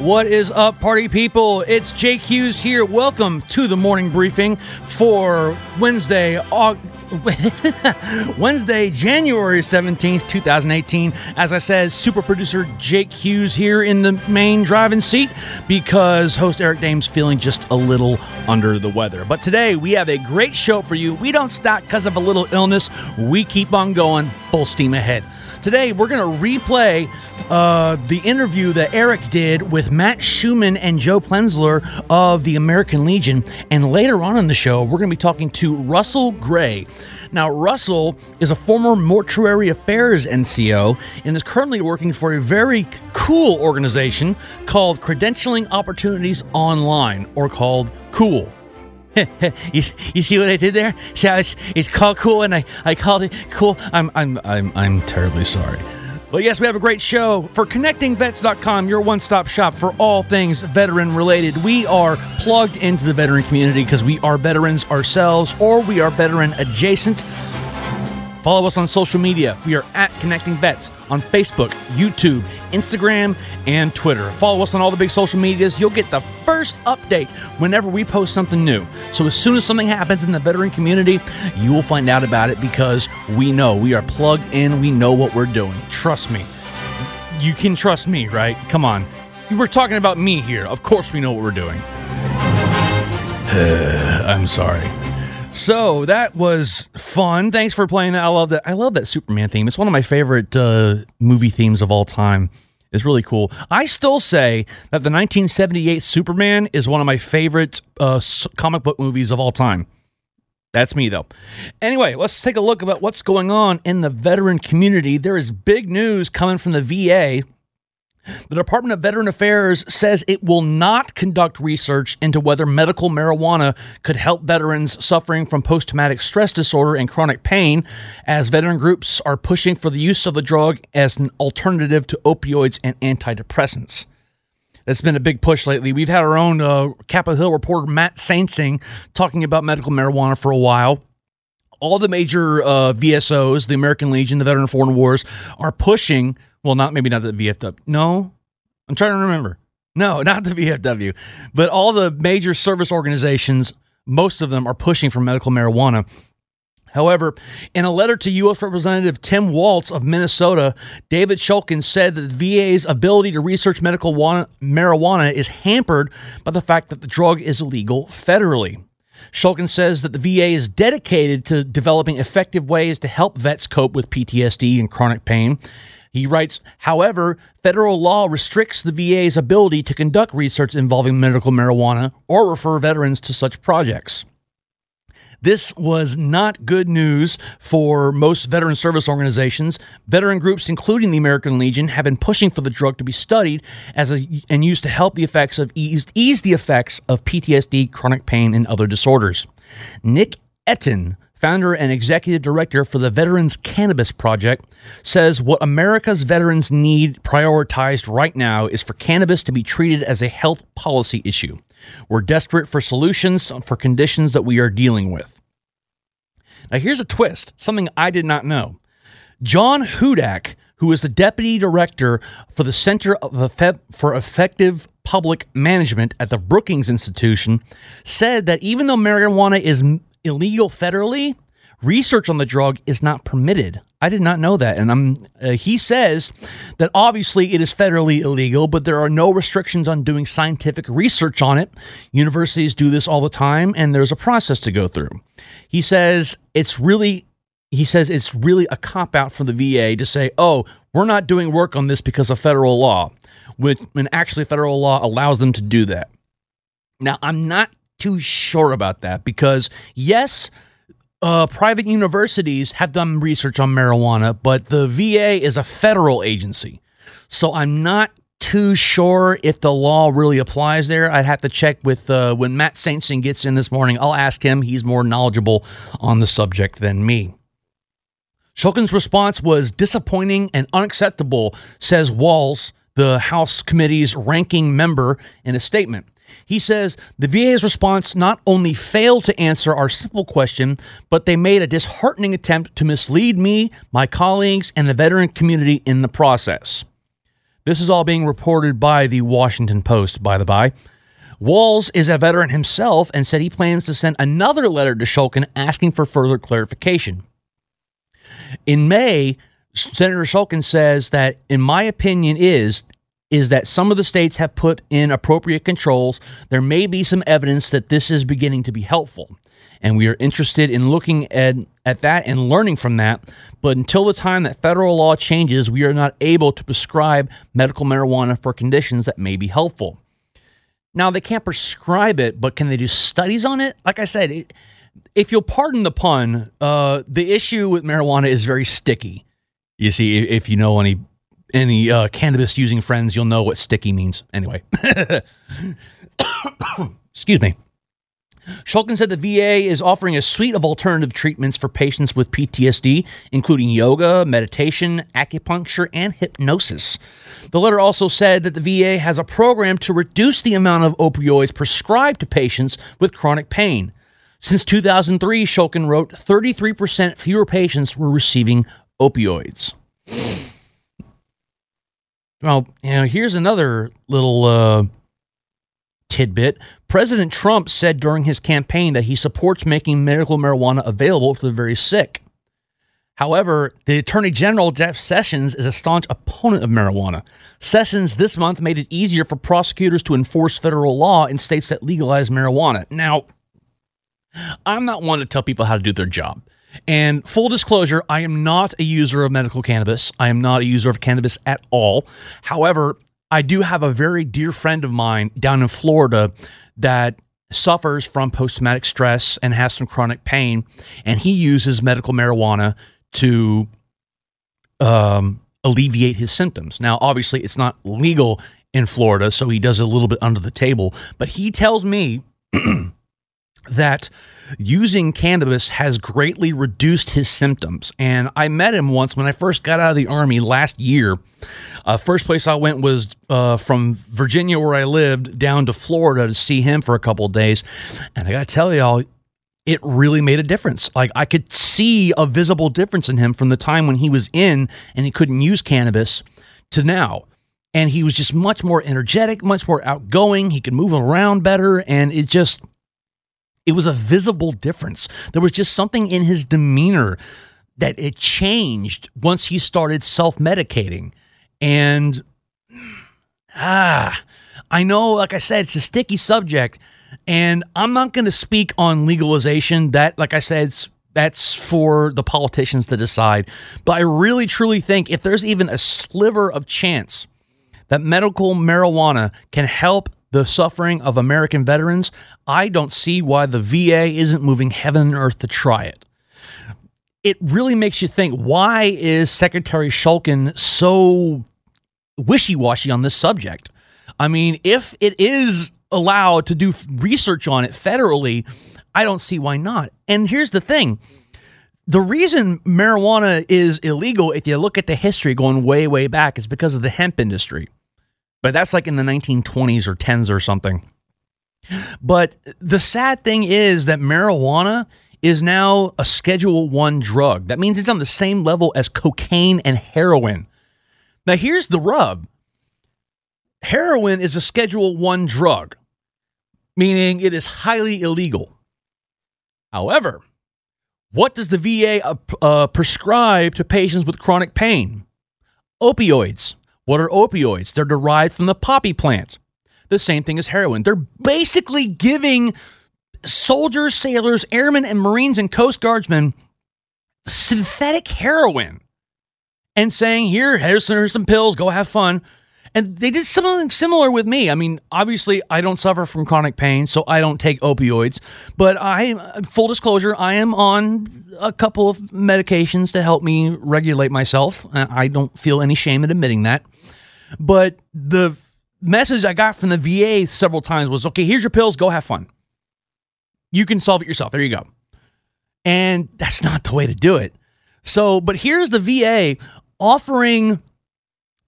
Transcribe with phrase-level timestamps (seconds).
[0.00, 1.60] What is up, party people?
[1.60, 2.86] It's Jake Hughes here.
[2.86, 6.78] Welcome to the morning briefing for Wednesday, Aug-
[8.38, 11.12] Wednesday, January 17th, 2018.
[11.36, 15.28] As I said, super producer Jake Hughes here in the main driving seat
[15.68, 19.26] because host Eric Dehm's feeling just a little under the weather.
[19.26, 21.12] But today we have a great show for you.
[21.12, 25.24] We don't stop because of a little illness, we keep on going full steam ahead.
[25.62, 27.10] Today we're going to replay
[27.50, 33.04] uh, the interview that Eric did with Matt Shuman and Joe Plenzler of the American
[33.04, 33.44] Legion.
[33.70, 36.86] And later on in the show, we're going to be talking to Russell Gray.
[37.30, 42.88] Now, Russell is a former mortuary affairs NCO and is currently working for a very
[43.12, 48.50] cool organization called Credentialing Opportunities Online, or called Cool.
[49.72, 49.82] you,
[50.14, 50.94] you see what I did there?
[51.16, 53.76] How it's, it's called cool, and I, I called it cool.
[53.92, 55.80] I'm I'm I'm I'm terribly sorry.
[56.30, 60.22] Well, yes, we have a great show for connectingvets.com, your one stop shop for all
[60.22, 61.56] things veteran related.
[61.64, 66.10] We are plugged into the veteran community because we are veterans ourselves or we are
[66.10, 67.24] veteran adjacent.
[68.42, 69.58] Follow us on social media.
[69.66, 72.40] We are at Connecting Vets on Facebook, YouTube,
[72.72, 74.30] Instagram, and Twitter.
[74.32, 75.78] Follow us on all the big social medias.
[75.78, 78.86] You'll get the first update whenever we post something new.
[79.12, 81.20] So as soon as something happens in the veteran community,
[81.56, 84.80] you will find out about it because we know we are plugged in.
[84.80, 85.74] We know what we're doing.
[85.90, 86.46] Trust me.
[87.40, 88.56] You can trust me, right?
[88.68, 89.04] Come on.
[89.50, 90.64] We're talking about me here.
[90.64, 91.80] Of course, we know what we're doing.
[93.50, 94.88] I'm sorry.
[95.60, 97.52] So that was fun.
[97.52, 98.24] Thanks for playing that.
[98.24, 98.62] I love that.
[98.66, 99.68] I love that Superman theme.
[99.68, 102.48] It's one of my favorite uh, movie themes of all time.
[102.92, 103.52] It's really cool.
[103.70, 108.22] I still say that the 1978 Superman is one of my favorite uh,
[108.56, 109.86] comic book movies of all time.
[110.72, 111.26] That's me, though.
[111.82, 115.18] Anyway, let's take a look about what's going on in the veteran community.
[115.18, 117.42] There is big news coming from the VA.
[118.48, 123.76] The Department of Veteran Affairs says it will not conduct research into whether medical marijuana
[124.02, 127.84] could help veterans suffering from post traumatic stress disorder and chronic pain,
[128.26, 132.20] as veteran groups are pushing for the use of the drug as an alternative to
[132.24, 134.04] opioids and antidepressants.
[134.84, 135.92] That's been a big push lately.
[135.92, 138.82] We've had our own uh, Capitol Hill reporter, Matt Saintsing,
[139.14, 141.02] talking about medical marijuana for a while
[141.80, 145.24] all the major uh, VSOs, the American Legion, the Veteran Foreign Wars,
[145.58, 146.36] are pushing.
[146.62, 147.78] Well, not maybe not the VFW.
[147.86, 148.32] No,
[148.88, 149.58] I'm trying to remember.
[149.94, 151.14] No, not the VFW,
[151.54, 153.72] but all the major service organizations.
[154.06, 156.08] Most of them are pushing for medical marijuana.
[156.92, 157.34] However,
[157.74, 158.62] in a letter to U.S.
[158.62, 160.74] Representative Tim Walz of Minnesota,
[161.08, 166.10] David Shulkin said that the VA's ability to research medical marijuana is hampered
[166.42, 168.82] by the fact that the drug is illegal federally.
[169.32, 173.92] Shulkin says that the VA is dedicated to developing effective ways to help vets cope
[173.92, 175.58] with PTSD and chronic pain.
[176.12, 182.12] He writes, however, federal law restricts the VA's ability to conduct research involving medical marijuana
[182.26, 184.24] or refer veterans to such projects.
[185.42, 189.78] This was not good news for most veteran service organizations.
[190.06, 193.62] Veteran groups, including the American Legion, have been pushing for the drug to be studied
[193.94, 197.90] as a, and used to help the effects of ease, ease the effects of PTSD,
[197.90, 199.46] chronic pain, and other disorders.
[200.02, 204.66] Nick Etten, founder and executive director for the Veterans Cannabis Project,
[205.02, 210.20] says what America's veterans need prioritized right now is for cannabis to be treated as
[210.20, 211.56] a health policy issue.
[212.08, 215.40] We're desperate for solutions for conditions that we are dealing with.
[216.70, 218.78] Now, here's a twist something I did not know.
[219.42, 222.20] John Hudak, who is the deputy director
[222.54, 223.16] for the Center
[223.90, 227.62] for Effective Public Management at the Brookings Institution,
[228.04, 229.82] said that even though marijuana is
[230.24, 231.34] illegal federally,
[231.82, 233.80] research on the drug is not permitted.
[234.02, 235.16] I did not know that, and I'm.
[235.40, 236.32] Uh, he says
[236.78, 241.42] that obviously it is federally illegal, but there are no restrictions on doing scientific research
[241.42, 241.70] on it.
[242.10, 245.10] Universities do this all the time, and there's a process to go through.
[245.68, 247.26] He says it's really.
[247.72, 250.64] He says it's really a cop out for the VA to say, "Oh,
[250.94, 253.12] we're not doing work on this because of federal law,"
[253.58, 253.76] when,
[254.12, 256.08] actually federal law allows them to do that.
[257.00, 257.70] Now, I'm not
[258.00, 260.50] too sure about that because, yes,
[261.22, 266.80] uh, private universities have done research on marijuana, but the VA is a federal agency.
[267.28, 268.10] So I'm not
[268.40, 271.12] too sure if the law really applies there.
[271.12, 273.98] I'd have to check with uh, when Matt Saintsing gets in this morning.
[274.00, 274.62] I'll ask him.
[274.62, 275.64] He's more knowledgeable
[276.00, 277.34] on the subject than me.
[278.56, 285.60] Shulkin's response was disappointing and unacceptable, says Walz, the House committee's ranking member, in a
[285.60, 286.06] statement.
[286.46, 290.78] He says the VA's response not only failed to answer our simple question,
[291.08, 295.82] but they made a disheartening attempt to mislead me, my colleagues, and the veteran community
[295.86, 296.84] in the process.
[297.64, 300.72] This is all being reported by the Washington Post, by the by.
[301.38, 305.46] Walz is a veteran himself and said he plans to send another letter to Shulkin
[305.56, 307.22] asking for further clarification.
[308.66, 309.38] In May,
[309.74, 312.82] Senator Shulkin says that, in my opinion, is
[313.30, 316.20] is that some of the states have put in appropriate controls.
[316.48, 319.38] There may be some evidence that this is beginning to be helpful.
[319.80, 321.56] And we are interested in looking at,
[321.86, 323.22] at that and learning from that.
[323.62, 327.86] But until the time that federal law changes, we are not able to prescribe medical
[327.86, 329.98] marijuana for conditions that may be helpful.
[330.92, 333.76] Now, they can't prescribe it, but can they do studies on it?
[333.86, 334.52] Like I said, it,
[335.14, 339.24] if you'll pardon the pun, uh, the issue with marijuana is very sticky.
[339.78, 340.98] You see, if you know any
[341.54, 344.22] any uh, cannabis using friends, you'll know what sticky means.
[344.32, 344.62] Anyway,
[347.12, 347.56] excuse me.
[348.64, 353.06] Shulkin said the VA is offering a suite of alternative treatments for patients with PTSD,
[353.32, 356.98] including yoga, meditation, acupuncture, and hypnosis.
[357.50, 360.96] The letter also said that the VA has a program to reduce the amount of
[360.96, 363.92] opioids prescribed to patients with chronic pain.
[364.40, 368.64] Since 2003, Shulkin wrote 33% fewer patients were receiving
[369.00, 369.74] opioids.
[372.42, 374.84] Well, you know, here's another little uh,
[376.08, 376.58] tidbit.
[376.88, 381.52] President Trump said during his campaign that he supports making medical marijuana available to the
[381.52, 382.22] very sick.
[383.16, 387.22] However, the Attorney General Jeff Sessions is a staunch opponent of marijuana.
[387.58, 391.82] Sessions this month made it easier for prosecutors to enforce federal law in states that
[391.82, 392.90] legalize marijuana.
[392.90, 393.26] Now,
[394.64, 396.40] I'm not one to tell people how to do their job.
[396.86, 400.12] And full disclosure, I am not a user of medical cannabis.
[400.18, 402.06] I am not a user of cannabis at all.
[402.42, 402.96] However,
[403.30, 406.32] I do have a very dear friend of mine down in Florida
[406.76, 407.20] that
[407.52, 410.64] suffers from post traumatic stress and has some chronic pain,
[411.04, 412.74] and he uses medical marijuana
[413.12, 413.68] to
[414.80, 416.80] um, alleviate his symptoms.
[416.80, 418.40] Now, obviously, it's not legal
[418.72, 421.84] in Florida, so he does it a little bit under the table, but he tells
[421.84, 422.22] me
[423.68, 424.10] that
[424.58, 427.92] using cannabis has greatly reduced his symptoms.
[427.98, 431.18] And I met him once when I first got out of the army last year.
[431.84, 436.26] Uh, first place I went was uh, from Virginia, where I lived, down to Florida
[436.26, 437.62] to see him for a couple days.
[438.16, 439.02] And I got to tell y'all,
[439.66, 440.90] it really made a difference.
[440.94, 444.28] Like I could see a visible difference in him from the time when he was
[444.32, 446.22] in and he couldn't use cannabis
[446.72, 447.24] to now.
[447.72, 450.50] And he was just much more energetic, much more outgoing.
[450.50, 451.84] He could move around better.
[451.86, 452.60] And it just,
[453.66, 455.08] it was a visible difference.
[455.32, 457.18] There was just something in his demeanor
[457.76, 461.12] that it changed once he started self medicating.
[461.60, 462.22] And
[463.54, 464.22] ah,
[464.70, 466.78] I know, like I said, it's a sticky subject.
[467.26, 469.90] And I'm not going to speak on legalization.
[469.90, 470.74] That, like I said,
[471.12, 473.50] that's for the politicians to decide.
[473.84, 477.26] But I really, truly think if there's even a sliver of chance
[477.88, 482.10] that medical marijuana can help the suffering of American veterans,
[482.46, 486.04] I don't see why the VA isn't moving heaven and earth to try it.
[487.22, 491.44] It really makes you think why is Secretary Shulkin so
[492.16, 493.70] wishy washy on this subject?
[494.18, 498.46] I mean, if it is allowed to do research on it federally,
[498.94, 499.92] I don't see why not.
[500.08, 500.98] And here's the thing
[501.86, 506.38] the reason marijuana is illegal, if you look at the history going way, way back,
[506.38, 507.68] is because of the hemp industry.
[508.42, 510.88] But that's like in the 1920s or 10s or something.
[512.00, 514.86] But the sad thing is that marijuana
[515.22, 517.48] is now a schedule 1 drug.
[517.48, 520.46] That means it's on the same level as cocaine and heroin.
[521.26, 522.26] Now here's the rub.
[523.62, 525.76] Heroin is a schedule 1 drug,
[526.76, 528.56] meaning it is highly illegal.
[529.70, 530.22] However,
[531.12, 535.04] what does the VA uh, uh, prescribe to patients with chronic pain?
[535.82, 536.54] Opioids.
[536.90, 537.72] What are opioids?
[537.72, 539.38] They're derived from the poppy plant.
[539.90, 540.82] The same thing as heroin.
[540.82, 542.52] They're basically giving
[543.24, 546.34] soldiers, sailors, airmen, and Marines and Coast Guardsmen
[547.28, 548.80] synthetic heroin
[549.76, 552.22] and saying, here, here's, some pills, go have fun.
[552.74, 554.48] And they did something similar with me.
[554.48, 558.20] I mean, obviously, I don't suffer from chronic pain, so I don't take opioids.
[558.56, 564.12] But I, full disclosure, I am on a couple of medications to help me regulate
[564.12, 564.66] myself.
[564.72, 566.64] I don't feel any shame in admitting that.
[567.40, 568.36] But the
[568.80, 572.04] message I got from the VA several times was okay, here's your pills, go have
[572.04, 572.28] fun.
[573.50, 574.30] You can solve it yourself.
[574.30, 574.66] There you go.
[575.64, 577.34] And that's not the way to do it.
[577.82, 579.36] So, but here's the VA
[579.80, 580.62] offering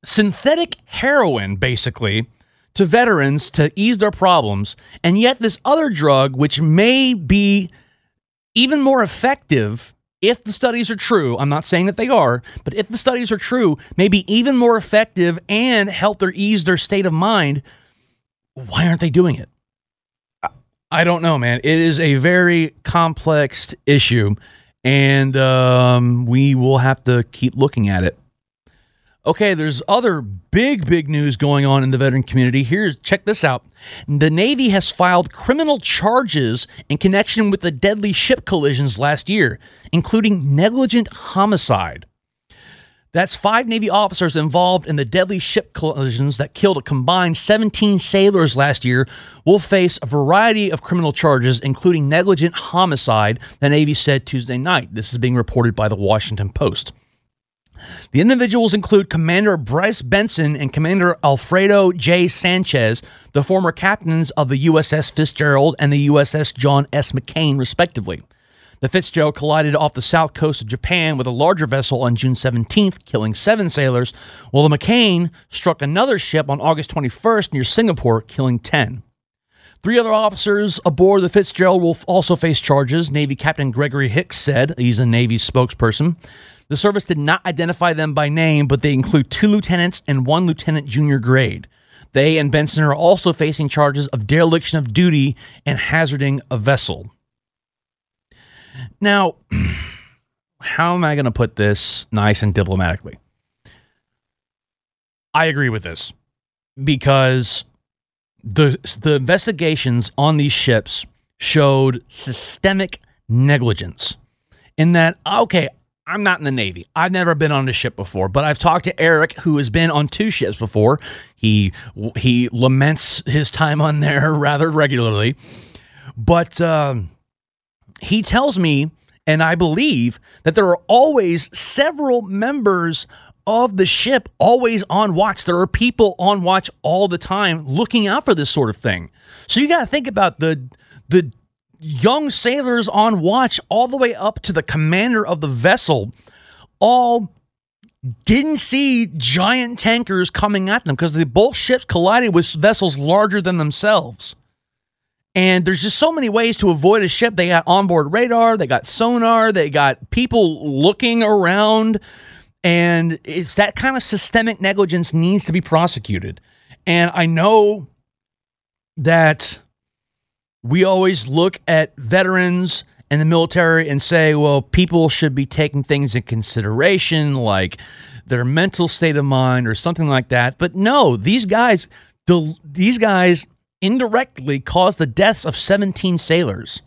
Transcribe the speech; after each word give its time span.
synthetic 0.05 0.77
heroin, 0.85 1.57
basically, 1.57 2.27
to 2.75 2.85
veterans 2.85 3.51
to 3.51 3.71
ease 3.77 3.99
their 3.99 4.11
problems. 4.11 4.77
And 5.03 5.19
yet, 5.19 5.39
this 5.39 5.59
other 5.65 5.91
drug, 5.91 6.37
which 6.37 6.61
may 6.61 7.15
be 7.15 7.71
even 8.55 8.81
more 8.81 9.03
effective 9.03 9.95
if 10.23 10.45
the 10.45 10.53
studies 10.53 10.91
are 10.91 10.97
true, 10.97 11.37
I'm 11.37 11.49
not 11.49 11.65
saying 11.65 11.87
that 11.87 11.97
they 11.97 12.09
are, 12.09 12.43
but 12.65 12.75
if 12.75 12.89
the 12.89 12.97
studies 12.97 13.33
are 13.33 13.39
true, 13.39 13.77
maybe 13.97 14.33
even 14.33 14.57
more 14.57 14.77
effective 14.77 15.39
and 15.49 15.91
help 15.91 16.21
their 16.21 16.33
ease 16.33 16.63
their 16.65 16.79
state 16.79 17.07
of 17.07 17.13
mind. 17.13 17.63
Why 18.55 18.87
aren't 18.87 19.01
they 19.01 19.11
doing 19.11 19.35
it? 19.35 19.49
I 20.93 21.05
don't 21.05 21.23
know, 21.23 21.39
man. 21.39 21.61
It 21.65 21.79
is 21.79 21.99
a 21.99 22.15
very 22.15 22.75
complex 22.85 23.75
issue, 23.87 24.37
and 24.85 25.37
um, 25.37 26.27
we 26.27 26.55
will 26.55 26.79
have 26.79 27.03
to 27.05 27.25
keep 27.33 27.57
looking 27.57 27.89
at 27.89 28.05
it. 28.05 28.17
Okay, 29.25 29.55
there's 29.55 29.81
other 29.87 30.21
big, 30.21 30.85
big 30.85 31.09
news 31.09 31.37
going 31.37 31.65
on 31.65 31.85
in 31.85 31.93
the 31.93 31.99
veteran 31.99 32.25
community. 32.25 32.65
Here's 32.65 32.99
check 32.99 33.25
this 33.25 33.45
out. 33.45 33.65
The 34.09 34.31
Navy 34.31 34.71
has 34.71 34.91
filed 34.91 35.33
criminal 35.33 35.79
charges 35.79 36.67
in 36.89 36.99
connection 36.99 37.49
with 37.49 37.61
the 37.61 37.71
deadly 37.71 38.13
ship 38.13 38.45
collisions 38.45 38.99
last 38.99 39.29
year, 39.29 39.61
including 39.93 40.57
negligent 40.57 41.07
homicide. 41.13 42.07
That's 43.13 43.37
five 43.37 43.69
Navy 43.69 43.89
officers 43.89 44.35
involved 44.35 44.89
in 44.89 44.97
the 44.97 45.05
deadly 45.05 45.39
ship 45.39 45.73
collisions 45.73 46.37
that 46.39 46.55
killed 46.55 46.79
a 46.79 46.83
combined 46.83 47.37
17 47.37 48.01
sailors 48.01 48.57
last 48.57 48.85
year 48.85 49.07
will 49.45 49.61
face 49.61 50.01
a 50.03 50.07
variety 50.07 50.73
of 50.73 50.83
criminal 50.83 51.13
charges, 51.13 51.61
including 51.61 52.09
negligent 52.09 52.55
homicide, 52.57 53.39
the 53.61 53.69
Navy 53.69 53.95
said 53.95 54.27
Tuesday 54.27 54.59
night. 54.59 54.93
This 54.93 55.13
is 55.13 55.19
being 55.19 55.37
reported 55.37 55.77
by 55.77 55.87
the 55.87 55.95
Washington 55.95 56.51
Post. 56.51 56.93
The 58.13 58.21
individuals 58.21 58.75
include 58.75 59.11
Commander 59.11 59.57
Bryce 59.57 60.03
Benson 60.03 60.57
and 60.57 60.73
Commander 60.73 61.17
Alfredo 61.25 61.93
J. 61.93 62.29
Sanchez, 62.29 63.03
the 63.33 63.43
former 63.43 63.73
captains 63.73 64.31
of 64.33 64.49
the 64.49 64.67
USS 64.67 65.11
Fitzgerald 65.11 65.77
and 65.79 65.93
the 65.93 66.09
USS 66.09 66.55
John 66.55 66.87
S. 66.93 67.13
McCain, 67.13 67.59
respectively. 67.59 68.23
The 68.81 68.89
Fitzgerald 68.89 69.37
collided 69.37 69.77
off 69.77 69.93
the 69.93 70.03
south 70.03 70.35
coast 70.35 70.61
of 70.61 70.67
Japan 70.67 71.17
with 71.17 71.29
a 71.29 71.31
larger 71.31 71.69
vessel 71.69 72.03
on 72.03 72.17
June 72.17 72.35
17th, 72.35 73.05
killing 73.05 73.33
seven 73.33 73.71
sailors, 73.71 74.13
while 74.51 74.69
the 74.69 74.77
McCain 74.77 75.31
struck 75.51 75.81
another 75.81 76.19
ship 76.19 76.51
on 76.51 76.61
August 76.61 76.93
21st 76.93 77.53
near 77.53 77.63
Singapore, 77.63 78.21
killing 78.21 78.59
10. 78.59 79.05
Three 79.85 79.99
other 79.99 80.13
officers 80.13 80.81
aboard 80.85 81.23
the 81.23 81.29
Fitzgerald 81.29 81.81
will 81.81 81.97
also 82.07 82.35
face 82.35 82.59
charges, 82.61 83.11
Navy 83.11 83.37
Captain 83.37 83.71
Gregory 83.71 84.09
Hicks 84.09 84.37
said. 84.37 84.75
He's 84.77 84.99
a 84.99 85.07
Navy 85.07 85.39
spokesperson. 85.39 86.17
The 86.73 86.79
service 86.79 87.05
did 87.05 87.19
not 87.19 87.45
identify 87.45 87.93
them 87.93 88.15
by 88.15 88.31
name, 88.31 88.67
but 88.67 88.81
they 88.81 88.95
include 88.95 89.31
two 89.31 89.47
lieutenants 89.47 90.01
and 90.09 90.25
one 90.25 90.47
lieutenant 90.47 90.87
junior 90.87 91.19
grade. 91.19 91.69
They 92.15 92.39
and 92.39 92.51
Benson 92.51 92.83
are 92.83 92.95
also 92.95 93.35
facing 93.35 93.69
charges 93.69 94.07
of 94.07 94.27
dereliction 94.27 94.79
of 94.79 94.91
duty 94.95 95.37
and 95.67 95.79
hazarding 95.79 96.41
a 96.51 96.57
vessel. 96.57 97.11
Now, 99.03 99.35
how 100.63 100.95
am 100.95 101.05
I 101.05 101.15
going 101.15 101.27
to 101.27 101.31
put 101.31 101.57
this 101.57 102.07
nice 102.11 102.43
and 102.43 102.55
diplomatically? 102.55 103.19
I 105.35 105.45
agree 105.45 105.69
with 105.69 105.83
this 105.83 106.11
because 106.83 107.65
the 108.43 108.79
the 108.99 109.17
investigations 109.17 110.11
on 110.17 110.39
these 110.39 110.55
ships 110.55 111.05
showed 111.39 112.03
systemic 112.09 112.99
negligence 113.29 114.17
in 114.79 114.93
that 114.93 115.19
okay 115.27 115.69
I'm 116.07 116.23
not 116.23 116.39
in 116.41 116.45
the 116.45 116.51
Navy. 116.51 116.87
I've 116.97 117.13
never 117.13 117.35
been 117.35 117.53
on 117.53 117.69
a 117.69 117.73
ship 117.73 117.95
before, 117.95 118.29
but 118.29 118.45
I've 118.45 118.59
talked 118.59 118.85
to 118.87 119.01
Eric, 119.01 119.35
who 119.41 119.59
has 119.59 119.71
been 119.71 119.91
on 119.91 120.09
two 120.09 120.31
ships 120.31 120.59
before. 120.59 120.99
He 121.35 121.73
he 122.17 122.49
laments 122.51 123.23
his 123.27 123.51
time 123.51 123.81
on 123.81 124.01
there 124.01 124.33
rather 124.35 124.71
regularly, 124.71 125.37
but 126.17 126.61
um, 126.61 127.11
he 128.01 128.23
tells 128.23 128.59
me, 128.59 128.91
and 129.27 129.43
I 129.43 129.55
believe 129.55 130.19
that 130.43 130.55
there 130.55 130.67
are 130.67 130.81
always 130.89 131.57
several 131.57 132.23
members 132.23 133.07
of 133.47 133.77
the 133.77 133.87
ship 133.87 134.29
always 134.39 134.85
on 134.91 135.15
watch. 135.15 135.45
There 135.45 135.59
are 135.59 135.67
people 135.67 136.15
on 136.19 136.43
watch 136.43 136.71
all 136.83 137.09
the 137.09 137.19
time, 137.19 137.61
looking 137.67 138.07
out 138.07 138.25
for 138.25 138.35
this 138.35 138.51
sort 138.51 138.71
of 138.71 138.77
thing. 138.77 139.11
So 139.47 139.61
you 139.61 139.69
got 139.69 139.81
to 139.81 139.87
think 139.87 140.07
about 140.07 140.39
the 140.39 140.69
the 141.09 141.33
young 141.83 142.31
sailors 142.31 142.89
on 142.89 143.21
watch 143.21 143.61
all 143.69 143.89
the 143.89 143.97
way 143.97 144.15
up 144.15 144.41
to 144.41 144.53
the 144.53 144.63
commander 144.63 145.27
of 145.27 145.41
the 145.41 145.49
vessel 145.49 146.13
all 146.79 147.35
didn't 148.25 148.59
see 148.59 149.07
giant 149.17 149.79
tankers 149.79 150.31
coming 150.31 150.69
at 150.69 150.85
them 150.85 150.95
because 150.95 151.13
the 151.13 151.27
both 151.27 151.57
ships 151.57 151.85
collided 151.85 152.35
with 152.35 152.53
vessels 152.53 152.97
larger 152.97 153.41
than 153.41 153.59
themselves. 153.59 154.35
And 155.35 155.65
there's 155.65 155.83
just 155.83 155.99
so 155.99 156.13
many 156.13 156.29
ways 156.29 156.59
to 156.59 156.71
avoid 156.71 157.03
a 157.03 157.09
ship. 157.09 157.37
They 157.37 157.49
got 157.49 157.65
onboard 157.67 158.13
radar, 158.13 158.57
they 158.57 158.67
got 158.67 158.87
sonar, 158.87 159.51
they 159.51 159.71
got 159.71 160.11
people 160.11 160.83
looking 160.83 161.23
around. 161.23 162.01
And 162.65 163.19
it's 163.25 163.55
that 163.55 163.75
kind 163.75 163.97
of 163.97 164.03
systemic 164.03 164.61
negligence 164.61 165.15
needs 165.15 165.47
to 165.47 165.53
be 165.53 165.61
prosecuted. 165.61 166.41
And 166.87 167.11
I 167.15 167.27
know 167.27 167.89
that 168.97 169.59
we 170.63 170.85
always 170.85 171.27
look 171.27 171.61
at 171.67 171.97
veterans 171.97 172.85
and 173.11 173.21
the 173.21 173.25
military 173.27 173.89
and 173.89 174.01
say, 174.01 174.35
well, 174.35 174.63
people 174.63 175.09
should 175.09 175.35
be 175.35 175.45
taking 175.45 175.83
things 175.83 176.15
in 176.15 176.23
consideration, 176.23 177.35
like 177.35 177.79
their 178.27 178.45
mental 178.45 178.89
state 178.89 179.17
of 179.17 179.25
mind 179.25 179.67
or 179.67 179.75
something 179.75 180.09
like 180.09 180.29
that. 180.29 180.57
But 180.57 180.75
no, 180.75 181.17
these 181.17 181.45
guys, 181.45 181.89
these 182.65 182.99
guys 182.99 183.47
indirectly 183.81 184.61
caused 184.61 184.99
the 184.99 185.07
deaths 185.07 185.45
of 185.45 185.57
17 185.57 186.17
sailors. 186.19 186.81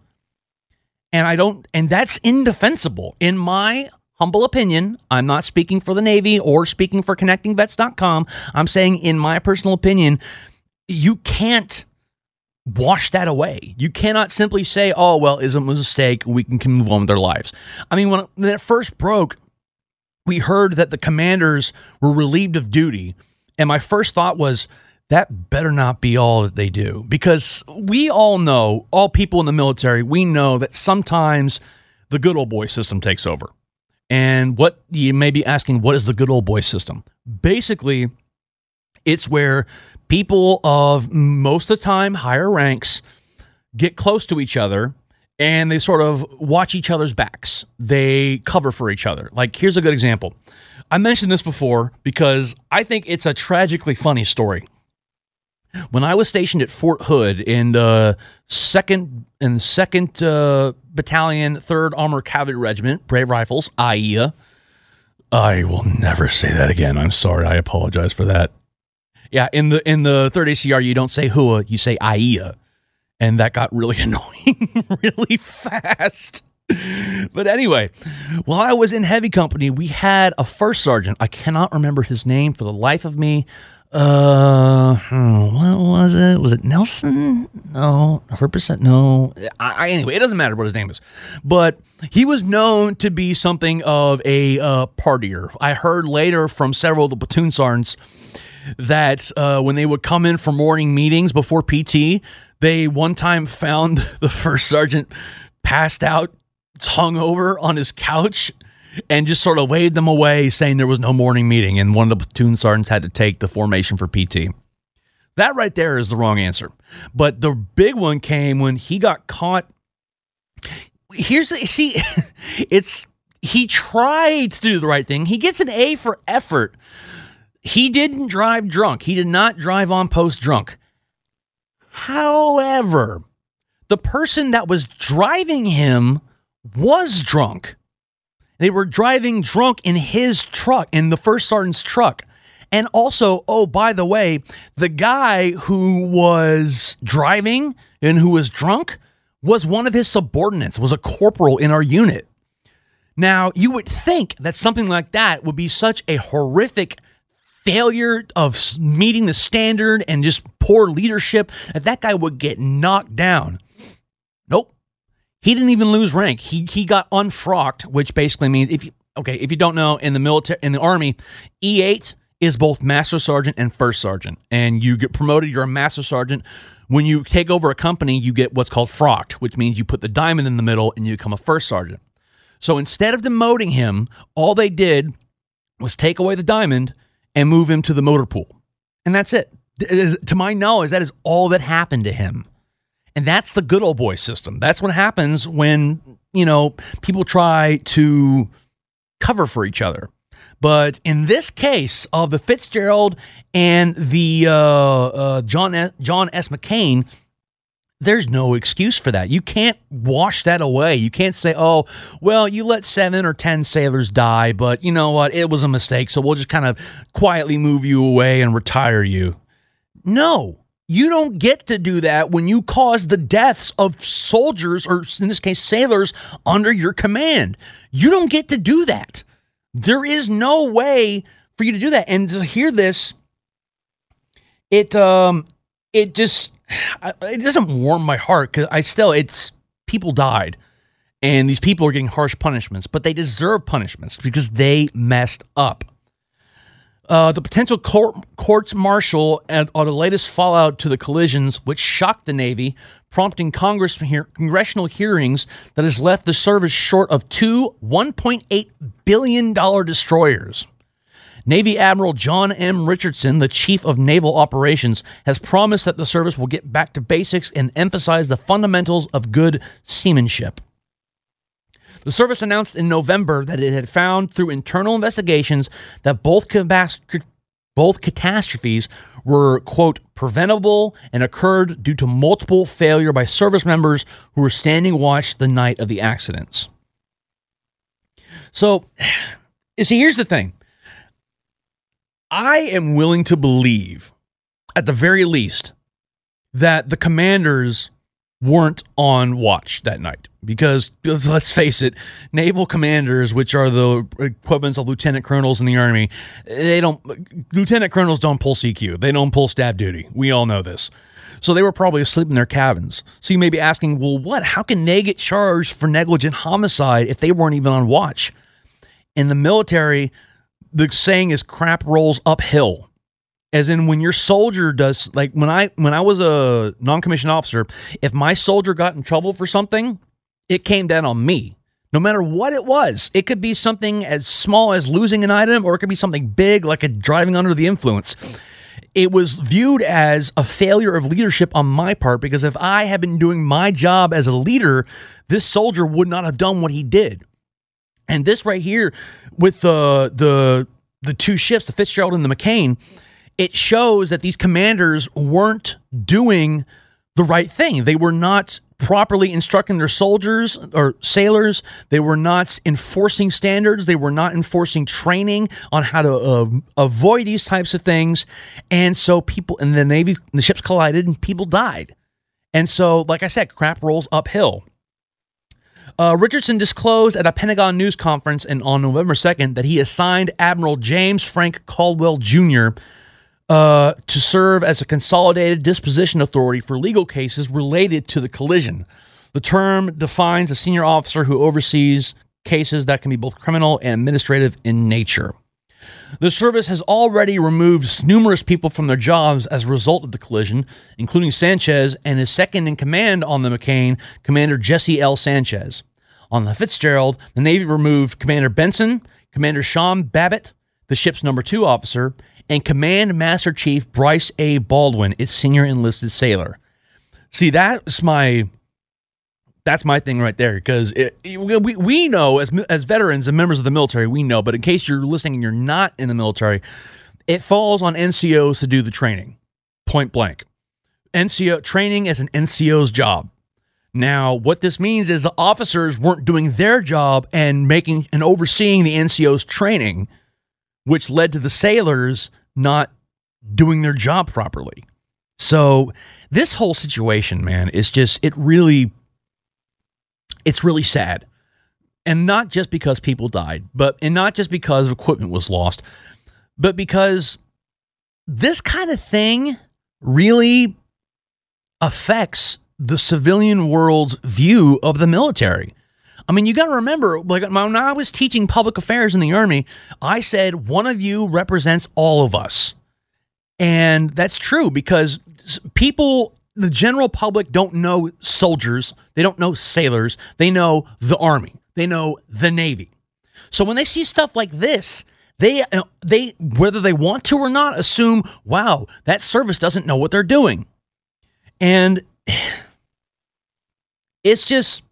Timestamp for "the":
5.94-6.02, 20.90-20.98, 29.46-29.54, 32.10-32.18, 36.06-36.14, 41.80-41.84, 57.74-58.18, 69.70-69.88, 70.04-70.30, 82.64-82.74, 97.12-97.18, 104.20-104.30, 112.18-112.26, 113.40-113.48, 116.10-116.16, 117.42-117.52, 121.50-121.58, 124.80-124.88, 133.88-133.98, 141.10-141.18, 143.94-144.06, 144.76-144.90, 159.26-159.34, 170.14-170.20, 170.72-170.80, 180.02-180.08, 180.58-180.64, 186.36-186.44, 187.94-188.02, 193.54-193.62, 202.30-202.40, 203.96-204.48, 223.08-223.18, 247.32-247.42, 249.86-249.94, 250.90-250.98, 252.26-252.34, 256.26-256.34, 263.38-263.48, 265.98-266.06, 268.28-268.38, 272.04-272.12, 285.38-285.48, 285.88-286.02, 290.18-290.26, 294.86-294.94, 296.90-296.98, 303.70-304.06, 305.66-305.78, 319.30-319.36, 320.76-320.92, 337.54-337.66, 349.62-350.12, 350.14-350.68, 351.02-351.14, 351.66-351.72, 352.26-352.30, 357.16-357.24, 369.72-369.86, 370.34-370.42, 388.20-388.30, 389.34-389.40, 396.20-396.32, 400.12-400.18, 403.42-403.50, 406.46-406.54, 407.34-407.42, 410.88-410.96, 423.66-423.72, 426.08-426.14, 428.82-428.92, 435.22-435.34, 438.84-438.96, 441.40-441.50, 462.78-462.98, 465.00-465.08, 469.22-469.34, 476.56-476.70, 481.00-481.18, 482.30-482.52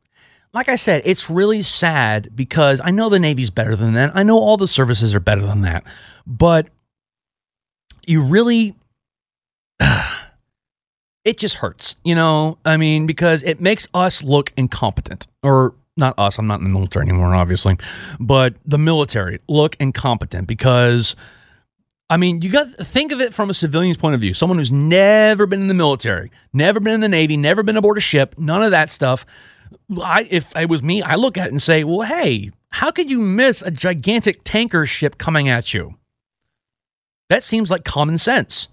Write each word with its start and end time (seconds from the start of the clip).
like 0.54 0.70
I 0.70 0.76
said, 0.76 1.02
it's 1.06 1.30
really 1.30 1.64
sad 1.64 2.36
because 2.36 2.80
I 2.84 2.92
know 2.92 3.10
the 3.10 3.20
Navy's 3.20 3.50
better 3.50 3.76
than 3.76 3.94
that. 3.94 4.12
I 4.16 4.24
know 4.24 4.38
all 4.38 4.58
the 4.58 4.68
services 4.68 5.16
are 5.16 5.20
better 5.20 5.46
than 5.46 5.62
that. 5.62 5.84
But 6.28 6.68
you 8.06 8.24
really 8.24 8.76
it 11.26 11.38
just 11.38 11.56
hurts, 11.56 11.96
you 12.04 12.16
know? 12.16 12.58
I 12.66 12.78
mean, 12.78 13.06
because 13.06 13.44
it 13.44 13.62
makes 13.62 13.88
us 13.94 14.24
look 14.24 14.52
incompetent. 14.58 15.28
Or 15.42 15.76
not 15.96 16.18
us, 16.18 16.38
I'm 16.38 16.48
not 16.48 16.60
in 16.60 16.66
the 16.66 16.70
military 16.70 17.04
anymore, 17.04 17.36
obviously, 17.36 17.78
but 18.20 18.56
the 18.66 18.78
military 18.78 19.40
look 19.48 19.76
incompetent 19.80 20.48
because. 20.48 21.16
I 22.10 22.18
mean, 22.18 22.42
you 22.44 22.52
got 22.52 22.68
think 22.76 23.12
of 23.12 23.22
it 23.22 23.34
from 23.34 23.50
a 23.50 23.56
civilian's 23.56 23.98
point 23.98 24.14
of 24.14 24.22
view. 24.22 24.36
Someone 24.36 24.60
who's 24.60 24.72
never 24.72 25.48
been 25.48 25.62
in 25.62 25.68
the 25.68 25.74
military, 25.74 26.30
never 26.52 26.80
been 26.80 26.94
in 26.94 27.00
the 27.00 27.10
Navy, 27.10 27.38
never 27.38 27.64
been 27.64 27.78
aboard 27.78 27.98
a 27.98 28.02
ship, 28.02 28.36
none 28.38 28.62
of 28.62 28.70
that 28.70 28.92
stuff. 28.92 29.26
I, 30.00 30.28
if 30.30 30.56
it 30.56 30.70
was 30.70 30.84
me, 30.84 31.02
I 31.02 31.16
look 31.16 31.38
at 31.38 31.48
it 31.48 31.52
and 31.52 31.62
say, 31.62 31.84
well, 31.84 32.02
hey, 32.02 32.52
how 32.70 32.92
could 32.92 33.10
you 33.10 33.20
miss 33.20 33.64
a 33.64 33.72
gigantic 33.72 34.42
tanker 34.44 34.86
ship 34.86 35.18
coming 35.18 35.50
at 35.50 35.74
you? 35.74 35.96
That 37.30 37.44
seems 37.44 37.72
like 37.72 37.84
common 37.84 38.18
sense. 38.20 38.68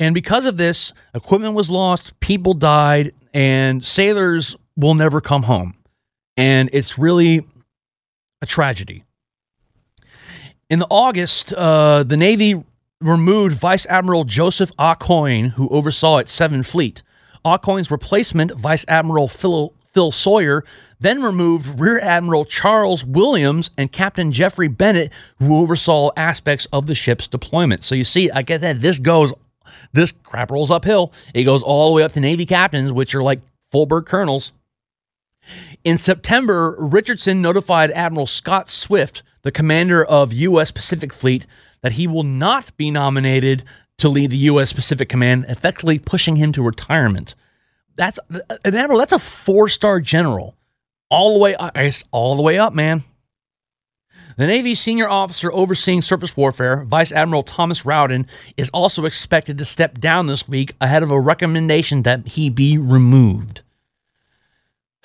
And 0.00 0.14
because 0.14 0.46
of 0.46 0.56
this, 0.56 0.92
equipment 1.14 1.54
was 1.54 1.70
lost, 1.70 2.18
people 2.20 2.54
died, 2.54 3.12
and 3.34 3.84
sailors 3.84 4.56
will 4.76 4.94
never 4.94 5.20
come 5.20 5.44
home. 5.44 5.74
And 6.36 6.70
it's 6.72 6.98
really 6.98 7.46
a 8.40 8.46
tragedy. 8.46 9.04
In 10.70 10.78
the 10.78 10.86
August, 10.88 11.52
uh, 11.52 12.04
the 12.04 12.16
Navy 12.16 12.62
removed 13.00 13.56
Vice 13.56 13.86
Admiral 13.86 14.24
Joseph 14.24 14.70
Aucoin, 14.78 15.52
who 15.52 15.68
oversaw 15.70 16.18
its 16.18 16.32
Seventh 16.32 16.66
Fleet. 16.66 17.02
Aucoin's 17.44 17.90
replacement, 17.90 18.52
Vice 18.52 18.84
Admiral 18.88 19.28
Phil, 19.28 19.72
Phil 19.92 20.12
Sawyer, 20.12 20.64
then 21.00 21.22
removed 21.22 21.80
Rear 21.80 22.00
Admiral 22.00 22.44
Charles 22.44 23.04
Williams 23.04 23.70
and 23.76 23.90
Captain 23.90 24.32
Jeffrey 24.32 24.68
Bennett, 24.68 25.12
who 25.38 25.56
oversaw 25.56 26.10
aspects 26.16 26.66
of 26.72 26.86
the 26.86 26.94
ship's 26.94 27.26
deployment. 27.26 27.84
So 27.84 27.94
you 27.94 28.04
see, 28.04 28.30
I 28.30 28.42
get 28.42 28.60
that 28.60 28.80
this 28.80 28.98
goes 28.98 29.32
this 29.92 30.12
crap 30.24 30.50
rolls 30.50 30.70
uphill. 30.70 31.12
It 31.34 31.44
goes 31.44 31.62
all 31.62 31.90
the 31.90 31.96
way 31.96 32.02
up 32.02 32.12
to 32.12 32.20
Navy 32.20 32.46
captains, 32.46 32.92
which 32.92 33.14
are 33.14 33.22
like 33.22 33.40
full-bird 33.70 34.06
colonels. 34.06 34.52
In 35.84 35.96
September, 35.98 36.76
Richardson 36.78 37.40
notified 37.40 37.90
Admiral 37.92 38.26
Scott 38.26 38.68
Swift, 38.68 39.22
the 39.42 39.52
commander 39.52 40.04
of 40.04 40.32
U.S. 40.32 40.70
Pacific 40.70 41.12
Fleet, 41.12 41.46
that 41.80 41.92
he 41.92 42.06
will 42.06 42.24
not 42.24 42.76
be 42.76 42.90
nominated 42.90 43.64
to 43.98 44.08
lead 44.08 44.30
the 44.30 44.36
U.S. 44.36 44.72
Pacific 44.72 45.08
Command, 45.08 45.46
effectively 45.48 45.98
pushing 45.98 46.36
him 46.36 46.52
to 46.52 46.62
retirement. 46.62 47.34
That's 47.96 48.18
an 48.28 48.76
admiral. 48.76 48.98
That's 48.98 49.12
a 49.12 49.18
four-star 49.18 50.00
general, 50.00 50.54
all 51.08 51.34
the 51.34 51.40
way, 51.40 51.56
all 52.10 52.36
the 52.36 52.42
way 52.42 52.58
up, 52.58 52.74
man. 52.74 53.04
The 54.38 54.46
Navy's 54.46 54.78
senior 54.78 55.08
officer 55.08 55.52
overseeing 55.52 56.00
surface 56.00 56.36
warfare, 56.36 56.84
Vice 56.84 57.10
Admiral 57.10 57.42
Thomas 57.42 57.84
Rowden, 57.84 58.24
is 58.56 58.70
also 58.70 59.04
expected 59.04 59.58
to 59.58 59.64
step 59.64 59.98
down 59.98 60.28
this 60.28 60.46
week 60.46 60.74
ahead 60.80 61.02
of 61.02 61.10
a 61.10 61.20
recommendation 61.20 62.04
that 62.04 62.28
he 62.28 62.48
be 62.48 62.78
removed. 62.78 63.62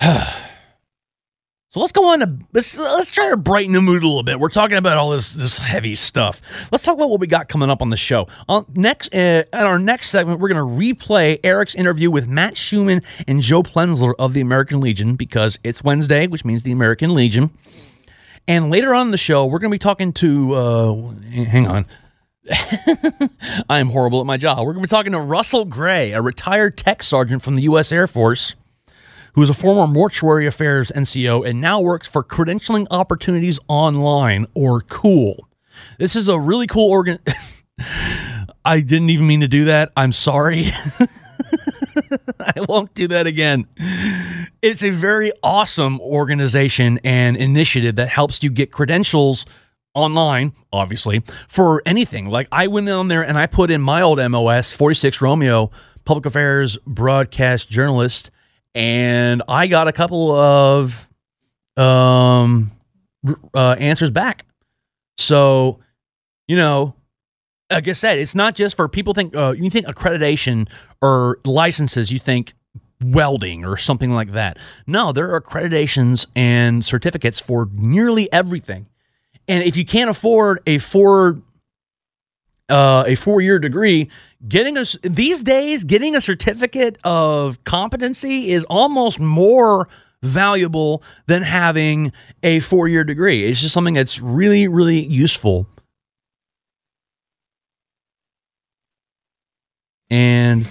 so 0.00 0.20
let's 1.74 1.90
go 1.90 2.10
on 2.10 2.20
to 2.20 2.38
let's 2.52 2.78
let's 2.78 3.10
try 3.10 3.28
to 3.30 3.36
brighten 3.36 3.72
the 3.72 3.82
mood 3.82 4.04
a 4.04 4.06
little 4.06 4.22
bit. 4.22 4.38
We're 4.38 4.50
talking 4.50 4.76
about 4.76 4.98
all 4.98 5.10
this 5.10 5.32
this 5.32 5.56
heavy 5.56 5.96
stuff. 5.96 6.40
Let's 6.70 6.84
talk 6.84 6.94
about 6.94 7.10
what 7.10 7.18
we 7.18 7.26
got 7.26 7.48
coming 7.48 7.70
up 7.70 7.82
on 7.82 7.90
the 7.90 7.96
show. 7.96 8.28
On 8.48 8.64
next 8.72 9.12
uh, 9.12 9.42
our 9.52 9.80
next 9.80 10.10
segment, 10.10 10.38
we're 10.38 10.50
going 10.50 10.64
to 10.64 10.94
replay 10.94 11.40
Eric's 11.42 11.74
interview 11.74 12.08
with 12.08 12.28
Matt 12.28 12.54
Shuman 12.54 13.04
and 13.26 13.40
Joe 13.40 13.64
Plenzler 13.64 14.14
of 14.16 14.32
the 14.32 14.40
American 14.40 14.80
Legion 14.80 15.16
because 15.16 15.58
it's 15.64 15.82
Wednesday, 15.82 16.28
which 16.28 16.44
means 16.44 16.62
the 16.62 16.70
American 16.70 17.12
Legion. 17.14 17.50
And 18.46 18.70
later 18.70 18.94
on 18.94 19.06
in 19.06 19.10
the 19.10 19.18
show, 19.18 19.46
we're 19.46 19.58
going 19.58 19.70
to 19.70 19.74
be 19.74 19.78
talking 19.78 20.12
to, 20.14 20.52
uh, 20.54 20.94
hang 21.30 21.66
on. 21.66 21.86
I 23.70 23.78
am 23.78 23.88
horrible 23.88 24.20
at 24.20 24.26
my 24.26 24.36
job. 24.36 24.58
We're 24.58 24.74
going 24.74 24.82
to 24.82 24.88
be 24.88 24.90
talking 24.90 25.12
to 25.12 25.20
Russell 25.20 25.64
Gray, 25.64 26.12
a 26.12 26.20
retired 26.20 26.76
tech 26.76 27.02
sergeant 27.02 27.40
from 27.40 27.56
the 27.56 27.62
U.S. 27.62 27.90
Air 27.90 28.06
Force, 28.06 28.54
who 29.32 29.42
is 29.42 29.48
a 29.48 29.54
former 29.54 29.90
mortuary 29.90 30.46
affairs 30.46 30.92
NCO 30.94 31.46
and 31.48 31.60
now 31.60 31.80
works 31.80 32.06
for 32.06 32.22
Credentialing 32.22 32.86
Opportunities 32.90 33.58
Online, 33.66 34.46
or 34.52 34.82
COOL. 34.82 35.48
This 35.98 36.14
is 36.14 36.28
a 36.28 36.38
really 36.38 36.66
cool 36.66 36.90
organ. 36.90 37.18
I 38.64 38.80
didn't 38.80 39.10
even 39.10 39.26
mean 39.26 39.40
to 39.40 39.48
do 39.48 39.64
that. 39.66 39.90
I'm 39.96 40.12
sorry. 40.12 40.66
I 42.40 42.60
won't 42.68 42.94
do 42.94 43.08
that 43.08 43.26
again. 43.26 43.66
It's 44.62 44.82
a 44.82 44.90
very 44.90 45.32
awesome 45.42 46.00
organization 46.00 46.98
and 47.04 47.36
initiative 47.36 47.96
that 47.96 48.08
helps 48.08 48.42
you 48.42 48.50
get 48.50 48.72
credentials 48.72 49.44
online, 49.94 50.52
obviously, 50.72 51.22
for 51.48 51.82
anything. 51.86 52.26
Like 52.28 52.48
I 52.50 52.66
went 52.66 52.88
on 52.88 53.08
there 53.08 53.22
and 53.22 53.38
I 53.38 53.46
put 53.46 53.70
in 53.70 53.80
my 53.80 54.02
old 54.02 54.18
MOS, 54.18 54.72
46 54.72 55.20
Romeo, 55.20 55.70
public 56.04 56.26
affairs 56.26 56.76
broadcast 56.86 57.70
journalist, 57.70 58.30
and 58.74 59.42
I 59.48 59.66
got 59.66 59.88
a 59.88 59.92
couple 59.92 60.32
of 60.32 61.08
um 61.76 62.70
uh, 63.54 63.76
answers 63.78 64.10
back. 64.10 64.44
So, 65.18 65.80
you 66.46 66.56
know, 66.56 66.94
like 67.70 67.88
I 67.88 67.92
said, 67.92 68.18
it's 68.18 68.34
not 68.34 68.54
just 68.54 68.76
for 68.76 68.88
people 68.88 69.14
think 69.14 69.34
uh, 69.34 69.54
you 69.56 69.70
think 69.70 69.86
accreditation 69.86 70.68
or 71.00 71.38
licenses, 71.44 72.10
you 72.10 72.18
think 72.18 72.54
welding 73.12 73.64
or 73.64 73.76
something 73.76 74.10
like 74.10 74.32
that. 74.32 74.58
No, 74.86 75.12
there 75.12 75.32
are 75.34 75.40
accreditations 75.40 76.26
and 76.34 76.84
certificates 76.84 77.40
for 77.40 77.68
nearly 77.72 78.32
everything. 78.32 78.86
And 79.46 79.62
if 79.64 79.76
you 79.76 79.84
can't 79.84 80.10
afford 80.10 80.60
a 80.66 80.78
four 80.78 81.42
uh, 82.70 83.04
a 83.06 83.14
four 83.14 83.40
year 83.40 83.58
degree, 83.58 84.10
getting 84.48 84.78
us 84.78 84.96
these 85.02 85.42
days, 85.42 85.84
getting 85.84 86.16
a 86.16 86.20
certificate 86.20 86.98
of 87.04 87.62
competency 87.64 88.50
is 88.50 88.64
almost 88.64 89.20
more 89.20 89.88
valuable 90.22 91.02
than 91.26 91.42
having 91.42 92.12
a 92.42 92.60
four 92.60 92.88
year 92.88 93.04
degree. 93.04 93.44
It's 93.44 93.60
just 93.60 93.74
something 93.74 93.94
that's 93.94 94.20
really, 94.20 94.66
really 94.66 95.04
useful. 95.04 95.66
And 100.10 100.66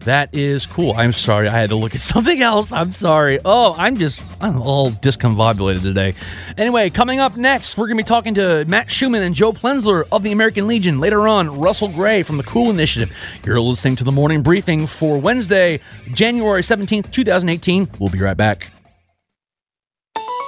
that 0.00 0.34
is 0.34 0.66
cool. 0.66 0.94
I'm 0.96 1.12
sorry. 1.12 1.48
I 1.48 1.58
had 1.58 1.70
to 1.70 1.76
look 1.76 1.94
at 1.94 2.00
something 2.12 2.40
else. 2.40 2.72
I'm 2.72 2.92
sorry. 2.92 3.38
Oh, 3.44 3.74
I'm 3.78 3.96
just, 3.96 4.22
I'm 4.40 4.60
all 4.60 4.90
discombobulated 4.90 5.82
today. 5.82 6.14
Anyway, 6.56 6.90
coming 6.90 7.18
up 7.18 7.36
next, 7.36 7.76
we're 7.76 7.86
going 7.86 7.98
to 7.98 8.02
be 8.04 8.06
talking 8.08 8.34
to 8.34 8.64
Matt 8.66 8.88
Shuman 8.88 9.22
and 9.22 9.34
Joe 9.34 9.52
Plenzler 9.52 10.04
of 10.12 10.22
the 10.22 10.32
American 10.32 10.66
Legion. 10.66 11.00
Later 11.00 11.28
on, 11.28 11.58
Russell 11.60 11.88
Gray 11.88 12.22
from 12.22 12.36
the 12.36 12.44
Cool 12.44 12.70
Initiative. 12.70 13.14
You're 13.44 13.60
listening 13.60 13.96
to 13.96 14.04
the 14.04 14.12
morning 14.12 14.42
briefing 14.42 14.86
for 14.86 15.18
Wednesday, 15.18 15.80
January 16.12 16.62
17th, 16.62 17.10
2018. 17.10 17.88
We'll 17.98 18.10
be 18.10 18.20
right 18.20 18.36
back. 18.36 18.70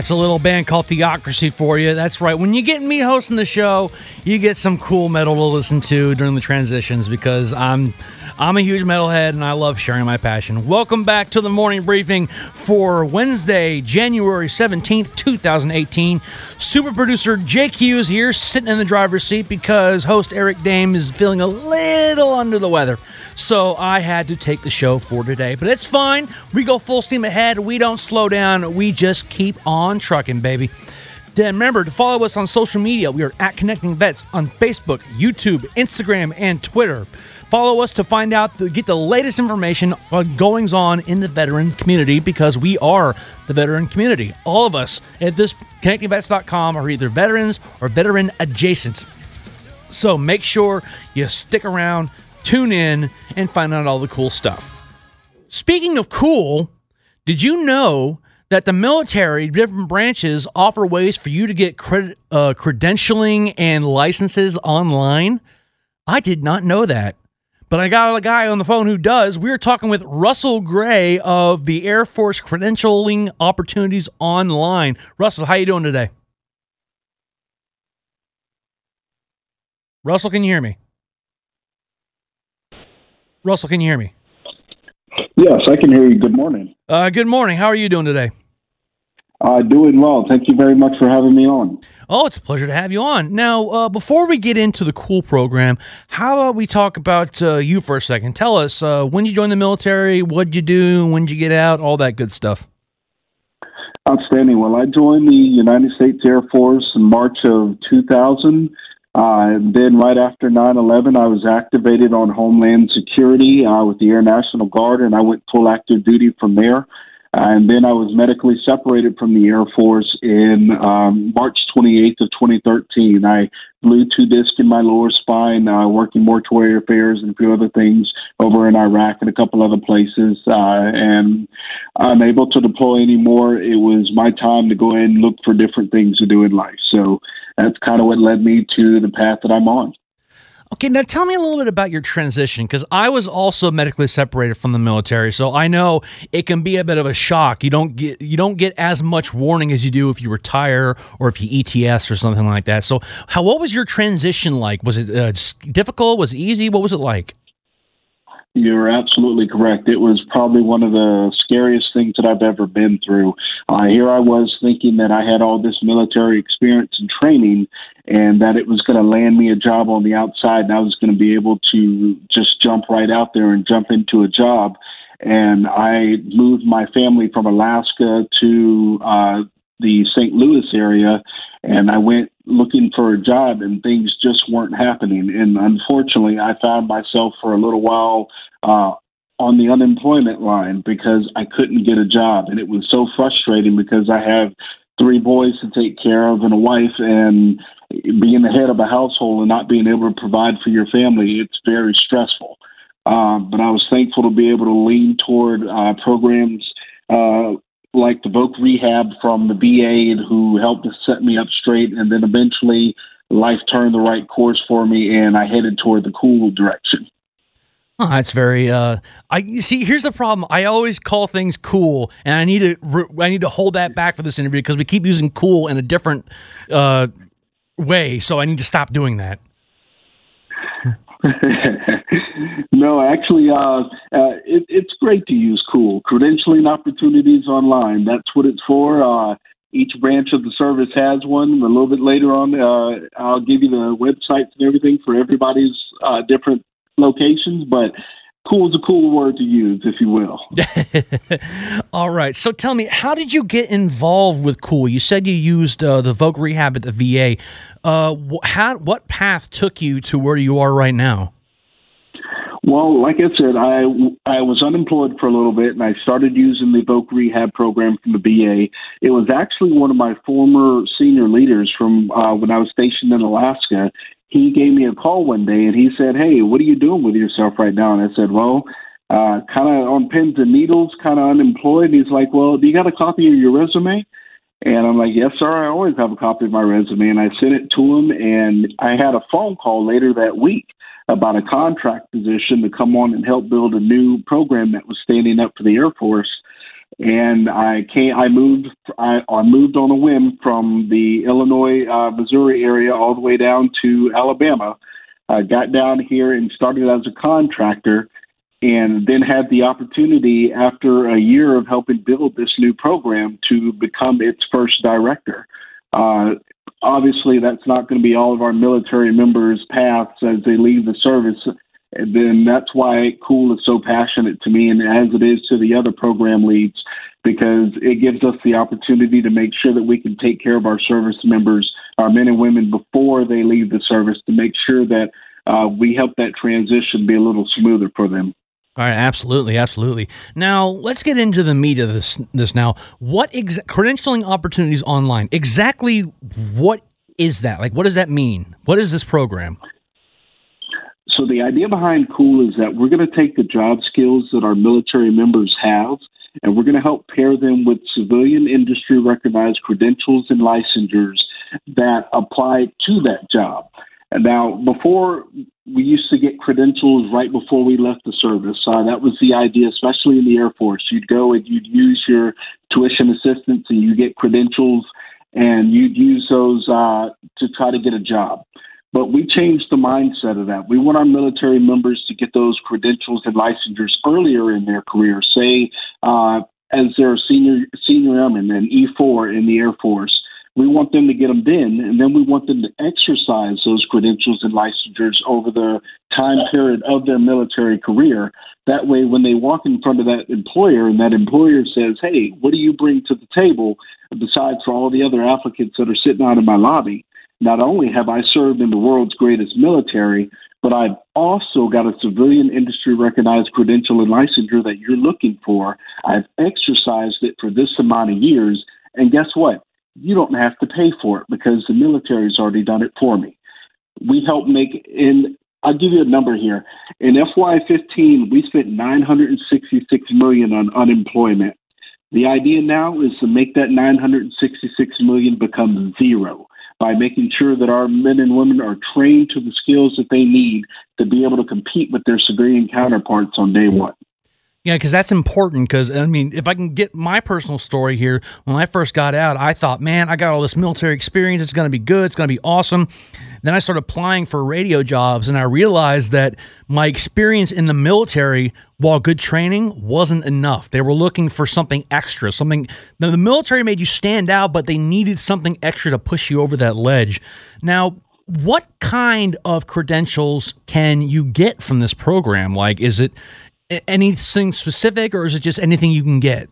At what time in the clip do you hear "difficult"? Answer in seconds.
155.72-156.20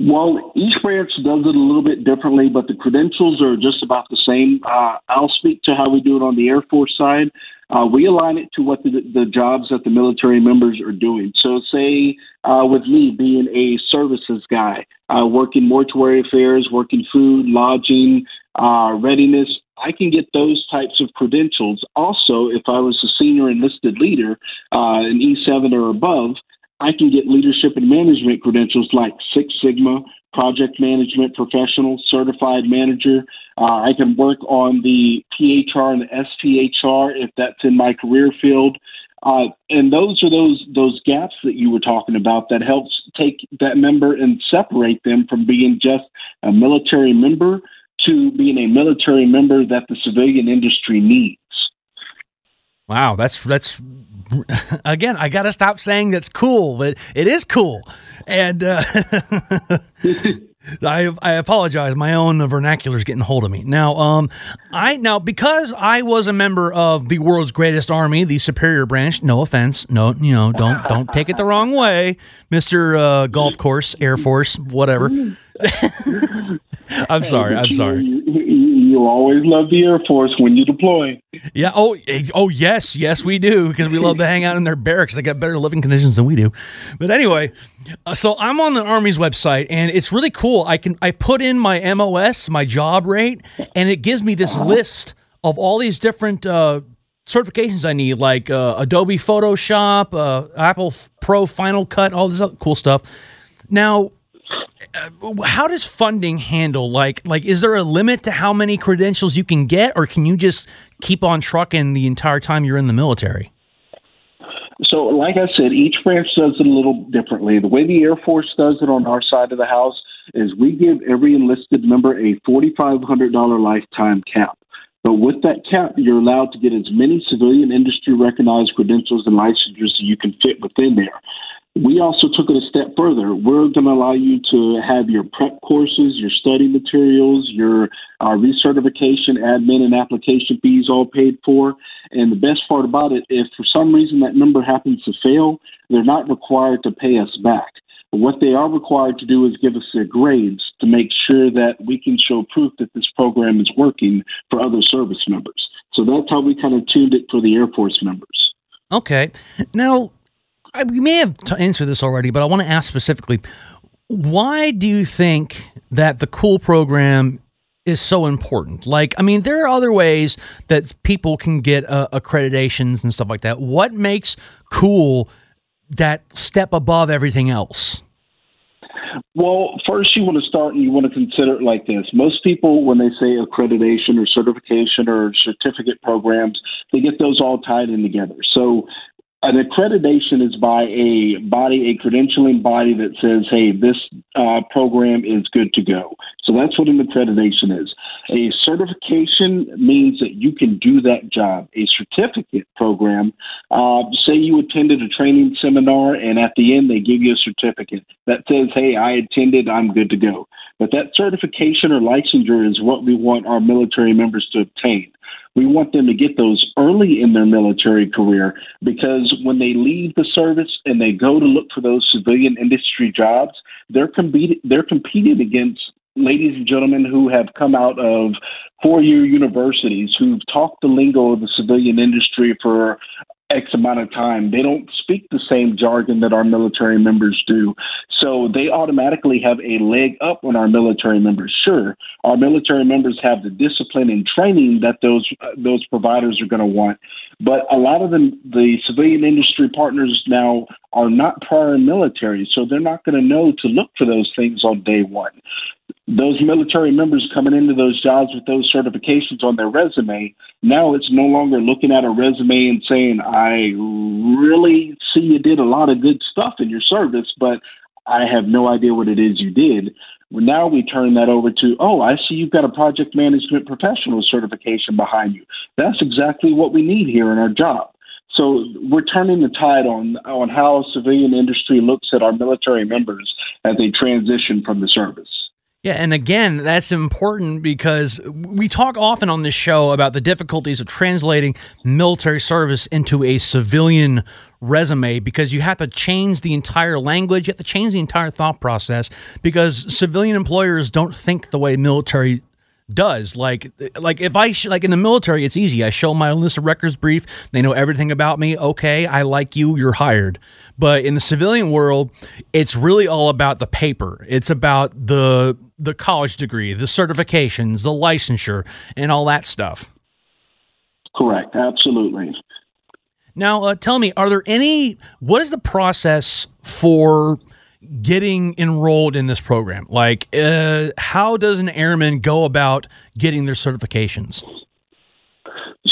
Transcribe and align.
Well, 0.00 0.52
each 0.56 0.74
branch 0.82 1.10
does 1.22 1.40
it 1.46 1.54
a 1.54 1.58
little 1.58 1.82
bit 1.82 2.04
differently, 2.04 2.48
but 2.48 2.66
the 2.66 2.74
credentials 2.74 3.40
are 3.40 3.56
just 3.56 3.82
about 3.82 4.06
the 4.10 4.18
same. 4.26 4.60
Uh, 4.64 4.98
I'll 5.08 5.28
speak 5.28 5.62
to 5.64 5.74
how 5.74 5.88
we 5.88 6.00
do 6.00 6.16
it 6.16 6.22
on 6.22 6.36
the 6.36 6.48
Air 6.48 6.62
Force 6.62 6.94
side. 6.98 7.30
Uh, 7.70 7.86
we 7.86 8.06
align 8.06 8.36
it 8.36 8.48
to 8.54 8.62
what 8.62 8.82
the, 8.82 8.90
the, 8.90 9.24
jobs 9.24 9.68
that 9.70 9.84
the 9.84 9.90
military 9.90 10.40
members 10.40 10.80
are 10.84 10.92
doing. 10.92 11.32
So, 11.36 11.60
say 11.72 12.16
uh, 12.44 12.64
with 12.66 12.82
me 12.82 13.14
being 13.16 13.48
a 13.48 13.78
services 13.90 14.44
guy, 14.50 14.84
uh, 15.08 15.26
working 15.26 15.66
mortuary 15.66 16.20
affairs, 16.20 16.68
working 16.70 17.06
food, 17.10 17.46
lodging, 17.46 18.26
uh, 18.56 18.92
readiness, 19.00 19.48
I 19.78 19.92
can 19.92 20.10
get 20.10 20.26
those 20.32 20.64
types 20.70 21.00
of 21.00 21.12
credentials. 21.14 21.84
Also, 21.96 22.48
if 22.48 22.62
I 22.66 22.78
was 22.78 22.98
a 23.02 23.08
senior 23.18 23.50
enlisted 23.50 23.98
leader, 23.98 24.38
uh, 24.72 25.02
an 25.02 25.20
E7 25.20 25.72
or 25.72 25.90
above, 25.90 26.36
I 26.80 26.90
can 26.96 27.10
get 27.10 27.26
leadership 27.26 27.76
and 27.76 27.88
management 27.88 28.42
credentials 28.42 28.88
like 28.92 29.12
Six 29.32 29.54
Sigma, 29.62 30.00
project 30.32 30.80
management 30.80 31.34
professional, 31.34 32.00
certified 32.08 32.64
manager. 32.66 33.24
Uh, 33.56 33.86
I 33.86 33.92
can 33.96 34.16
work 34.16 34.38
on 34.42 34.82
the 34.82 35.24
PHR 35.32 35.92
and 35.92 36.02
the 36.02 36.24
SPHR 36.84 37.12
if 37.16 37.30
that's 37.36 37.62
in 37.62 37.76
my 37.76 37.94
career 37.94 38.30
field. 38.42 38.76
Uh, 39.22 39.46
and 39.70 39.90
those 39.90 40.22
are 40.22 40.28
those 40.28 40.62
those 40.74 41.00
gaps 41.06 41.34
that 41.44 41.54
you 41.54 41.70
were 41.70 41.80
talking 41.80 42.14
about 42.14 42.50
that 42.50 42.60
helps 42.60 42.90
take 43.16 43.36
that 43.58 43.78
member 43.78 44.12
and 44.12 44.42
separate 44.50 45.02
them 45.02 45.24
from 45.30 45.46
being 45.46 45.78
just 45.80 46.04
a 46.42 46.52
military 46.52 47.14
member 47.14 47.62
to 48.06 48.30
being 48.32 48.58
a 48.58 48.66
military 48.66 49.26
member 49.26 49.64
that 49.66 49.84
the 49.88 49.96
civilian 50.02 50.48
industry 50.48 51.00
needs. 51.00 51.40
Wow, 52.88 53.16
that's 53.16 53.42
that's 53.42 53.80
again. 54.84 55.16
I 55.16 55.28
got 55.28 55.42
to 55.42 55.52
stop 55.52 55.80
saying 55.80 56.10
that's 56.10 56.28
cool, 56.28 56.76
but 56.76 56.98
it 57.14 57.26
is 57.26 57.44
cool, 57.44 57.82
and 58.26 58.62
uh, 58.62 58.82
I 60.82 61.14
I 61.22 61.32
apologize. 61.32 61.94
My 61.94 62.14
own 62.14 62.46
vernacular 62.48 62.96
is 62.96 63.04
getting 63.04 63.22
hold 63.22 63.44
of 63.44 63.50
me 63.50 63.62
now. 63.64 63.96
Um, 63.96 64.30
I 64.72 64.96
now 64.96 65.18
because 65.18 65.72
I 65.76 66.02
was 66.02 66.26
a 66.26 66.32
member 66.32 66.72
of 66.72 67.08
the 67.08 67.18
world's 67.18 67.52
greatest 67.52 67.90
army, 67.90 68.24
the 68.24 68.38
Superior 68.38 68.86
Branch. 68.86 69.22
No 69.22 69.40
offense, 69.40 69.88
no, 69.90 70.14
you 70.14 70.34
know, 70.34 70.52
don't 70.52 70.82
don't 70.88 71.12
take 71.12 71.28
it 71.28 71.36
the 71.36 71.44
wrong 71.44 71.72
way, 71.72 72.16
Mister 72.50 72.96
uh, 72.96 73.26
Golf 73.26 73.56
Course 73.58 73.94
Air 74.00 74.16
Force, 74.16 74.58
whatever. 74.58 75.10
I'm 77.08 77.24
sorry. 77.24 77.56
I'm 77.56 77.70
sorry. 77.72 78.02
You, 78.94 79.00
you 79.00 79.06
always 79.06 79.44
love 79.44 79.70
the 79.70 79.84
Air 79.84 80.00
Force 80.06 80.34
when 80.38 80.56
you 80.56 80.64
deploy. 80.64 81.20
Yeah. 81.52 81.72
Oh. 81.74 81.96
Oh. 82.34 82.48
Yes. 82.48 82.96
Yes, 82.96 83.24
we 83.24 83.38
do 83.38 83.68
because 83.68 83.88
we 83.88 83.98
love 83.98 84.18
to 84.18 84.26
hang 84.26 84.44
out 84.44 84.56
in 84.56 84.64
their 84.64 84.76
barracks. 84.76 85.14
They 85.14 85.22
got 85.22 85.40
better 85.40 85.58
living 85.58 85.82
conditions 85.82 86.16
than 86.16 86.24
we 86.24 86.36
do. 86.36 86.52
But 86.98 87.10
anyway, 87.10 87.52
uh, 88.06 88.14
so 88.14 88.36
I'm 88.38 88.60
on 88.60 88.74
the 88.74 88.84
Army's 88.84 89.18
website, 89.18 89.66
and 89.70 89.90
it's 89.90 90.12
really 90.12 90.30
cool. 90.30 90.64
I 90.66 90.78
can 90.78 90.98
I 91.02 91.10
put 91.10 91.42
in 91.42 91.58
my 91.58 91.94
MOS, 91.94 92.48
my 92.48 92.64
job 92.64 93.06
rate, 93.06 93.42
and 93.74 93.88
it 93.88 93.96
gives 93.96 94.22
me 94.22 94.34
this 94.34 94.56
list 94.56 95.14
of 95.42 95.58
all 95.58 95.78
these 95.78 95.98
different. 95.98 96.46
Uh, 96.46 96.82
certifications 97.26 97.86
I 97.86 97.94
need, 97.94 98.18
like 98.18 98.50
uh, 98.50 98.74
Adobe 98.76 99.16
Photoshop, 99.16 100.12
uh, 100.12 100.48
Apple 100.58 100.92
Pro 101.22 101.46
Final 101.46 101.86
Cut, 101.86 102.12
all 102.12 102.28
this 102.28 102.40
other 102.40 102.54
cool 102.56 102.74
stuff. 102.74 103.02
Now, 103.70 104.12
uh, 104.94 105.42
how 105.42 105.66
does 105.66 105.84
funding 105.84 106.38
handle 106.38 106.90
like 106.90 107.22
like 107.26 107.44
is 107.44 107.60
there 107.60 107.74
a 107.74 107.82
limit 107.82 108.22
to 108.22 108.30
how 108.30 108.52
many 108.52 108.76
credentials 108.76 109.36
you 109.36 109.44
can 109.44 109.66
get 109.66 109.92
or 109.96 110.06
can 110.06 110.24
you 110.26 110.36
just 110.36 110.66
keep 111.00 111.22
on 111.22 111.40
trucking 111.40 111.92
the 111.92 112.06
entire 112.06 112.40
time 112.40 112.64
you're 112.64 112.76
in 112.76 112.86
the 112.86 112.92
military 112.92 113.50
So, 114.90 115.04
like 115.04 115.36
I 115.36 115.46
said, 115.56 115.72
each 115.72 115.96
branch 116.02 116.26
does 116.36 116.56
it 116.58 116.66
a 116.66 116.70
little 116.70 117.04
differently. 117.10 117.60
The 117.60 117.68
way 117.68 117.86
the 117.86 118.02
Air 118.02 118.16
Force 118.16 118.52
does 118.58 118.76
it 118.82 118.88
on 118.88 119.06
our 119.06 119.22
side 119.22 119.52
of 119.52 119.58
the 119.58 119.66
house 119.66 119.94
is 120.34 120.54
we 120.58 120.72
give 120.72 120.98
every 121.08 121.34
enlisted 121.34 121.84
member 121.84 122.18
a 122.18 122.34
$4,500 122.40 123.62
lifetime 123.62 124.22
cap. 124.32 124.58
But 125.04 125.14
with 125.14 125.42
that 125.42 125.60
cap, 125.70 125.92
you're 125.96 126.18
allowed 126.18 126.50
to 126.52 126.58
get 126.58 126.72
as 126.72 126.88
many 126.90 127.24
civilian 127.28 127.70
industry 127.70 128.14
recognized 128.14 128.72
credentials 128.74 129.26
and 129.26 129.36
licensures 129.36 129.92
as 129.92 130.00
you 130.00 130.16
can 130.16 130.32
fit 130.42 130.60
within 130.62 130.96
there. 130.96 131.20
We 131.76 131.98
also 131.98 132.28
took 132.28 132.48
it 132.50 132.56
a 132.56 132.68
step 132.68 132.94
further. 132.96 133.34
We're 133.34 133.66
going 133.66 133.86
to 133.86 133.90
allow 133.90 134.12
you 134.12 134.38
to 134.52 134.80
have 134.86 135.10
your 135.10 135.24
prep 135.24 135.60
courses, 135.62 136.14
your 136.14 136.30
study 136.30 136.68
materials, 136.68 137.50
your 137.52 137.88
uh, 138.20 138.38
recertification, 138.38 139.42
admin, 139.42 139.82
and 139.82 139.92
application 139.92 140.60
fees 140.62 140.88
all 140.88 141.04
paid 141.04 141.36
for. 141.44 141.74
And 142.12 142.30
the 142.30 142.36
best 142.36 142.60
part 142.68 142.84
about 142.84 143.10
it, 143.10 143.24
if 143.28 143.48
for 143.56 143.64
some 143.64 143.92
reason 143.92 144.20
that 144.20 144.36
member 144.36 144.62
happens 144.62 145.02
to 145.02 145.12
fail, 145.20 145.58
they're 145.90 146.04
not 146.04 146.28
required 146.28 146.84
to 146.84 146.92
pay 146.92 147.18
us 147.18 147.36
back. 147.42 147.72
But 148.12 148.20
what 148.20 148.36
they 148.40 148.54
are 148.54 148.68
required 148.68 149.18
to 149.18 149.26
do 149.26 149.44
is 149.44 149.56
give 149.60 149.74
us 149.74 149.82
their 149.92 150.04
grades 150.04 150.62
to 150.80 150.86
make 150.86 151.08
sure 151.26 151.50
that 151.50 151.74
we 151.84 152.00
can 152.00 152.16
show 152.16 152.46
proof 152.54 152.72
that 152.78 152.94
this 152.94 153.10
program 153.16 153.60
is 153.60 153.72
working 153.76 154.22
for 154.48 154.60
other 154.60 154.80
service 154.80 155.24
members. 155.26 155.68
So 155.94 156.04
that's 156.04 156.30
how 156.30 156.40
we 156.40 156.54
kind 156.54 156.74
of 156.74 156.86
tuned 156.86 157.14
it 157.14 157.24
for 157.28 157.40
the 157.40 157.56
Air 157.56 157.66
Force 157.74 157.98
members. 158.02 158.54
okay 158.92 159.32
now 159.72 160.12
I, 160.74 160.84
we 160.84 161.00
may 161.00 161.14
have 161.14 161.36
t- 161.38 161.54
answered 161.58 161.86
this 161.86 162.02
already 162.02 162.30
but 162.30 162.42
i 162.42 162.46
want 162.46 162.62
to 162.62 162.68
ask 162.68 162.88
specifically 162.88 163.40
why 164.08 164.70
do 164.70 164.86
you 164.86 165.04
think 165.04 165.70
that 165.90 166.18
the 166.18 166.26
cool 166.26 166.58
program 166.58 167.40
is 167.86 168.00
so 168.00 168.26
important 168.26 168.86
like 168.86 169.14
i 169.18 169.22
mean 169.22 169.42
there 169.42 169.62
are 169.64 169.68
other 169.68 169.92
ways 169.92 170.36
that 170.68 170.92
people 171.02 171.36
can 171.36 171.60
get 171.60 171.88
uh, 171.88 172.08
accreditations 172.12 173.02
and 173.04 173.14
stuff 173.14 173.28
like 173.28 173.42
that 173.42 173.60
what 173.60 173.92
makes 173.92 174.36
cool 174.70 175.28
that 175.90 176.22
step 176.36 176.72
above 176.72 177.10
everything 177.10 177.50
else 177.50 178.02
Well, 179.34 179.80
first 179.86 180.16
you 180.16 180.22
want 180.22 180.38
to 180.42 180.48
start 180.48 180.74
and 180.74 180.82
you 180.82 180.90
want 180.90 181.06
to 181.06 181.12
consider 181.12 181.54
it 181.56 181.62
like 181.62 181.86
this. 181.86 182.06
Most 182.12 182.42
people, 182.42 182.84
when 182.84 182.98
they 182.98 183.10
say 183.20 183.36
accreditation 183.38 184.18
or 184.18 184.26
certification 184.26 185.08
or 185.08 185.32
certificate 185.34 186.00
programs, 186.02 186.60
they 186.92 187.00
get 187.00 187.18
those 187.18 187.40
all 187.40 187.58
tied 187.60 187.90
in 187.90 188.02
together. 188.02 188.36
So 188.54 188.86
an 189.44 189.62
accreditation 189.62 190.46
is 190.46 190.56
by 190.56 190.82
a 190.84 191.38
body, 191.48 191.90
a 191.90 192.02
credentialing 192.02 192.62
body 192.62 192.94
that 192.94 193.14
says, 193.20 193.46
hey, 193.50 193.72
this 193.72 193.96
uh, 194.34 194.60
program 194.70 195.24
is 195.24 195.46
good 195.48 195.72
to 195.74 195.82
go. 195.82 196.14
So 196.44 196.52
that's 196.52 196.78
what 196.78 196.88
an 196.88 196.98
accreditation 196.98 197.70
is. 197.80 197.94
A 198.30 198.50
certification 198.64 199.68
means 199.76 200.18
that 200.20 200.34
you 200.34 200.52
can 200.52 200.78
do 200.78 201.00
that 201.02 201.30
job. 201.30 201.68
A 201.74 201.86
certificate 201.96 202.66
program, 202.76 203.32
uh, 203.70 204.02
say 204.26 204.34
you 204.34 204.60
attended 204.60 205.02
a 205.02 205.08
training 205.08 205.56
seminar 205.60 206.14
and 206.14 206.38
at 206.38 206.52
the 206.56 206.76
end 206.76 206.90
they 206.90 207.00
give 207.00 207.22
you 207.22 207.34
a 207.34 207.36
certificate 207.36 208.04
that 208.26 208.44
says, 208.48 208.68
hey, 208.74 208.96
I 208.96 209.12
attended, 209.12 209.68
I'm 209.68 209.92
good 209.92 210.10
to 210.10 210.16
go. 210.16 210.48
But 210.78 210.90
that 210.90 211.12
certification 211.14 211.92
or 211.92 212.00
licensure 212.00 212.68
is 212.68 212.82
what 212.82 213.04
we 213.04 213.14
want 213.14 213.46
our 213.46 213.60
military 213.60 214.12
members 214.12 214.48
to 214.52 214.60
obtain. 214.60 215.12
We 215.56 215.66
want 215.66 215.92
them 215.92 216.06
to 216.06 216.14
get 216.14 216.36
those 216.36 216.72
early 216.76 217.20
in 217.22 217.32
their 217.32 217.46
military 217.46 218.10
career 218.10 218.54
because 218.82 219.34
when 219.44 219.58
they 219.58 219.72
leave 219.74 220.14
the 220.16 220.28
service 220.34 220.80
and 220.84 221.00
they 221.00 221.12
go 221.12 221.38
to 221.38 221.46
look 221.46 221.66
for 221.74 221.80
those 221.80 222.08
civilian 222.12 222.56
industry 222.60 223.12
jobs, 223.14 223.52
they're 223.88 224.08
competing 224.08 224.60
they're 224.64 224.82
competing 224.82 225.40
against 225.40 225.80
ladies 226.16 226.54
and 226.56 226.66
gentlemen 226.66 227.04
who 227.04 227.28
have 227.28 227.46
come 227.56 227.74
out 227.74 227.98
of 227.98 228.32
four 228.82 229.02
year 229.02 229.24
universities 229.24 230.10
who've 230.18 230.40
talked 230.52 230.80
the 230.80 230.86
lingo 230.86 231.32
of 231.32 231.40
the 231.40 231.48
civilian 231.56 231.98
industry 231.98 232.56
for 232.62 232.98
X 233.50 233.74
amount 233.74 234.00
of 234.00 234.10
time. 234.10 234.50
They 234.50 234.62
don't 234.62 234.88
speak 235.02 235.26
the 235.30 235.40
same 235.48 235.76
jargon 235.78 236.20
that 236.20 236.32
our 236.32 236.44
military 236.44 236.98
members 236.98 237.42
do. 237.46 237.74
So 238.20 238.48
they 238.52 238.68
automatically 238.68 239.40
have 239.44 239.58
a 239.60 239.82
leg 239.82 240.16
up 240.20 240.40
on 240.44 240.56
our 240.56 240.66
military 240.66 241.20
members. 241.20 241.54
Sure, 241.64 241.96
our 242.24 242.36
military 242.36 242.84
members 242.84 243.20
have 243.22 243.42
the 243.42 243.50
discipline 243.50 244.10
and 244.10 244.26
training 244.26 244.80
that 244.80 244.98
those 245.02 245.28
uh, 245.40 245.48
those 245.56 245.86
providers 245.86 246.40
are 246.40 246.46
going 246.46 246.60
to 246.60 246.66
want, 246.66 246.98
but 247.40 247.60
a 247.70 247.76
lot 247.76 248.02
of 248.02 248.10
them, 248.10 248.40
the 248.44 248.76
civilian 248.86 249.24
industry 249.24 249.68
partners 249.68 250.24
now 250.26 250.66
are 250.92 251.10
not 251.10 251.40
prior 251.42 251.76
military, 251.76 252.48
so 252.54 252.64
they're 252.68 252.80
not 252.80 253.04
going 253.04 253.14
to 253.14 253.22
know 253.22 253.52
to 253.58 253.68
look 253.68 253.90
for 253.98 254.06
those 254.06 254.30
things 254.36 254.64
on 254.64 254.82
day 254.82 255.02
one 255.02 255.32
those 256.06 256.40
military 256.42 256.90
members 256.90 257.30
coming 257.32 257.54
into 257.54 257.72
those 257.72 258.02
jobs 258.02 258.30
with 258.34 258.44
those 258.46 258.70
certifications 258.74 259.42
on 259.42 259.56
their 259.56 259.68
resume, 259.68 260.34
now 260.62 260.94
it's 260.94 261.08
no 261.10 261.22
longer 261.22 261.60
looking 261.60 261.92
at 261.92 262.04
a 262.04 262.10
resume 262.10 262.68
and 262.68 262.82
saying, 262.86 263.20
I 263.20 263.72
really 264.38 264.98
see 265.12 265.20
you 265.20 265.38
did 265.38 265.58
a 265.58 265.64
lot 265.64 265.88
of 265.88 266.02
good 266.02 266.20
stuff 266.30 266.54
in 266.58 266.68
your 266.68 266.82
service, 266.82 267.32
but 267.40 267.60
I 268.06 268.26
have 268.30 268.44
no 268.44 268.68
idea 268.68 268.92
what 268.92 269.08
it 269.08 269.18
is 269.18 269.40
you 269.40 269.50
did. 269.50 269.94
Well, 270.30 270.44
now 270.44 270.66
we 270.66 270.82
turn 270.82 271.14
that 271.14 271.30
over 271.30 271.50
to, 271.50 271.76
oh, 271.80 272.02
I 272.02 272.16
see 272.16 272.34
you've 272.34 272.50
got 272.50 272.64
a 272.64 272.68
project 272.68 273.14
management 273.14 273.66
professional 273.66 274.22
certification 274.22 274.96
behind 274.96 275.34
you. 275.34 275.44
That's 275.78 276.02
exactly 276.02 276.52
what 276.52 276.74
we 276.74 276.82
need 276.82 277.08
here 277.08 277.32
in 277.32 277.38
our 277.38 277.48
job. 277.48 277.90
So 278.34 278.66
we're 278.90 279.04
turning 279.04 279.42
the 279.42 279.48
tide 279.48 279.86
on 279.86 280.16
on 280.26 280.48
how 280.48 280.84
civilian 280.92 281.32
industry 281.32 281.80
looks 281.80 282.08
at 282.12 282.22
our 282.22 282.32
military 282.32 282.84
members 282.84 283.32
as 283.64 283.76
they 283.78 283.90
transition 283.90 284.62
from 284.66 284.80
the 284.80 284.88
service. 284.88 285.28
Yeah, 285.84 285.92
and 285.92 286.14
again, 286.14 286.56
that's 286.56 286.92
important 286.92 287.62
because 287.62 288.18
we 288.24 288.68
talk 288.68 288.96
often 288.96 289.28
on 289.28 289.42
this 289.42 289.52
show 289.52 289.90
about 289.90 290.14
the 290.14 290.20
difficulties 290.22 290.80
of 290.80 290.86
translating 290.86 291.54
military 291.84 292.40
service 292.40 292.86
into 292.86 293.22
a 293.22 293.36
civilian 293.36 294.22
resume 294.62 295.18
because 295.18 295.52
you 295.52 295.60
have 295.60 295.76
to 295.76 295.86
change 295.86 296.40
the 296.40 296.54
entire 296.54 296.98
language, 296.98 297.46
you 297.46 297.50
have 297.50 297.58
to 297.58 297.64
change 297.64 297.92
the 297.92 298.00
entire 298.00 298.30
thought 298.30 298.62
process 298.62 299.10
because 299.42 299.94
civilian 299.94 300.36
employers 300.36 300.90
don't 300.90 301.14
think 301.14 301.50
the 301.50 301.58
way 301.58 301.76
military 301.76 302.40
does. 302.92 303.34
Like 303.36 303.72
like 303.98 304.20
if 304.20 304.36
i 304.36 304.52
sh- 304.52 304.66
like 304.66 304.84
in 304.84 304.90
the 304.90 304.96
military 304.96 305.44
it's 305.44 305.56
easy. 305.56 305.82
I 305.84 305.90
show 305.90 306.12
my 306.14 306.30
enlisted 306.30 306.64
records 306.64 306.96
brief. 306.96 307.24
They 307.52 307.62
know 307.62 307.72
everything 307.72 308.12
about 308.12 308.38
me. 308.38 308.56
Okay 308.58 309.06
i 309.06 309.22
like 309.22 309.56
you. 309.56 309.76
You're 309.76 309.92
hired. 309.92 310.38
But 310.78 311.04
in 311.04 311.14
the 311.14 311.20
civilian 311.20 311.70
world 311.70 312.10
it's 312.52 312.76
really 312.76 313.06
all 313.06 313.28
about 313.28 313.58
the 313.58 313.66
paper. 313.66 314.24
It's 314.28 314.50
about 314.50 315.06
the 315.06 315.56
the 315.78 315.94
college 315.94 316.36
degree 316.36 316.74
the 316.74 316.84
certifications 316.84 317.82
the 317.82 317.90
licensure 317.90 318.66
and 318.96 319.10
all 319.10 319.24
that 319.26 319.46
stuff. 319.46 319.90
Correct, 321.16 321.54
absolutely. 321.54 322.34
now 323.34 323.62
uh, 323.64 323.74
tell 323.76 323.98
me 323.98 324.12
are 324.16 324.28
there 324.28 324.42
any 324.46 324.98
what 325.20 325.40
is 325.40 325.50
the 325.50 325.58
process 325.58 326.48
for 326.62 327.38
getting 328.02 328.54
enrolled 328.58 329.16
in 329.16 329.26
this 329.26 329.40
program? 329.40 329.86
Like 329.88 330.28
uh, 330.34 330.90
how 330.98 331.36
does 331.36 331.58
an 331.58 331.68
airman 331.68 332.20
go 332.20 332.44
about 332.44 332.86
getting 333.16 333.46
their 333.46 333.54
certifications? 333.54 334.42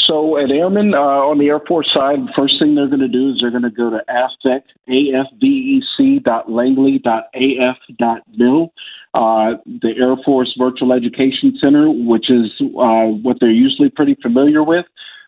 So 0.06 0.36
an 0.36 0.50
at 0.50 0.56
Airmen 0.56 0.94
uh, 0.94 0.98
on 0.98 1.38
the 1.38 1.48
Air 1.48 1.60
Force 1.66 1.90
side, 1.92 2.18
first 2.36 2.54
thing 2.58 2.74
they're 2.74 2.86
going 2.86 3.00
to 3.00 3.08
do 3.08 3.30
is 3.30 3.38
they're 3.40 3.50
going 3.50 3.62
to 3.62 3.70
go 3.70 3.90
to 3.90 4.02
AFVEC, 4.08 4.62
A-F-V-E-C 4.88 6.18
dot 6.18 6.50
Langley 6.50 6.98
dot 6.98 7.24
A-F 7.34 7.76
dot 7.98 8.22
mil, 8.36 8.72
uh, 9.14 9.52
the 9.64 9.92
Air 9.98 10.16
Force 10.24 10.54
Virtual 10.58 10.92
Education 10.92 11.56
Center, 11.60 11.90
which 11.90 12.30
is 12.30 12.50
uh, 12.60 13.08
what 13.22 13.38
they're 13.40 13.50
usually 13.50 13.90
pretty 13.90 14.16
familiar 14.22 14.62
with. 14.62 14.84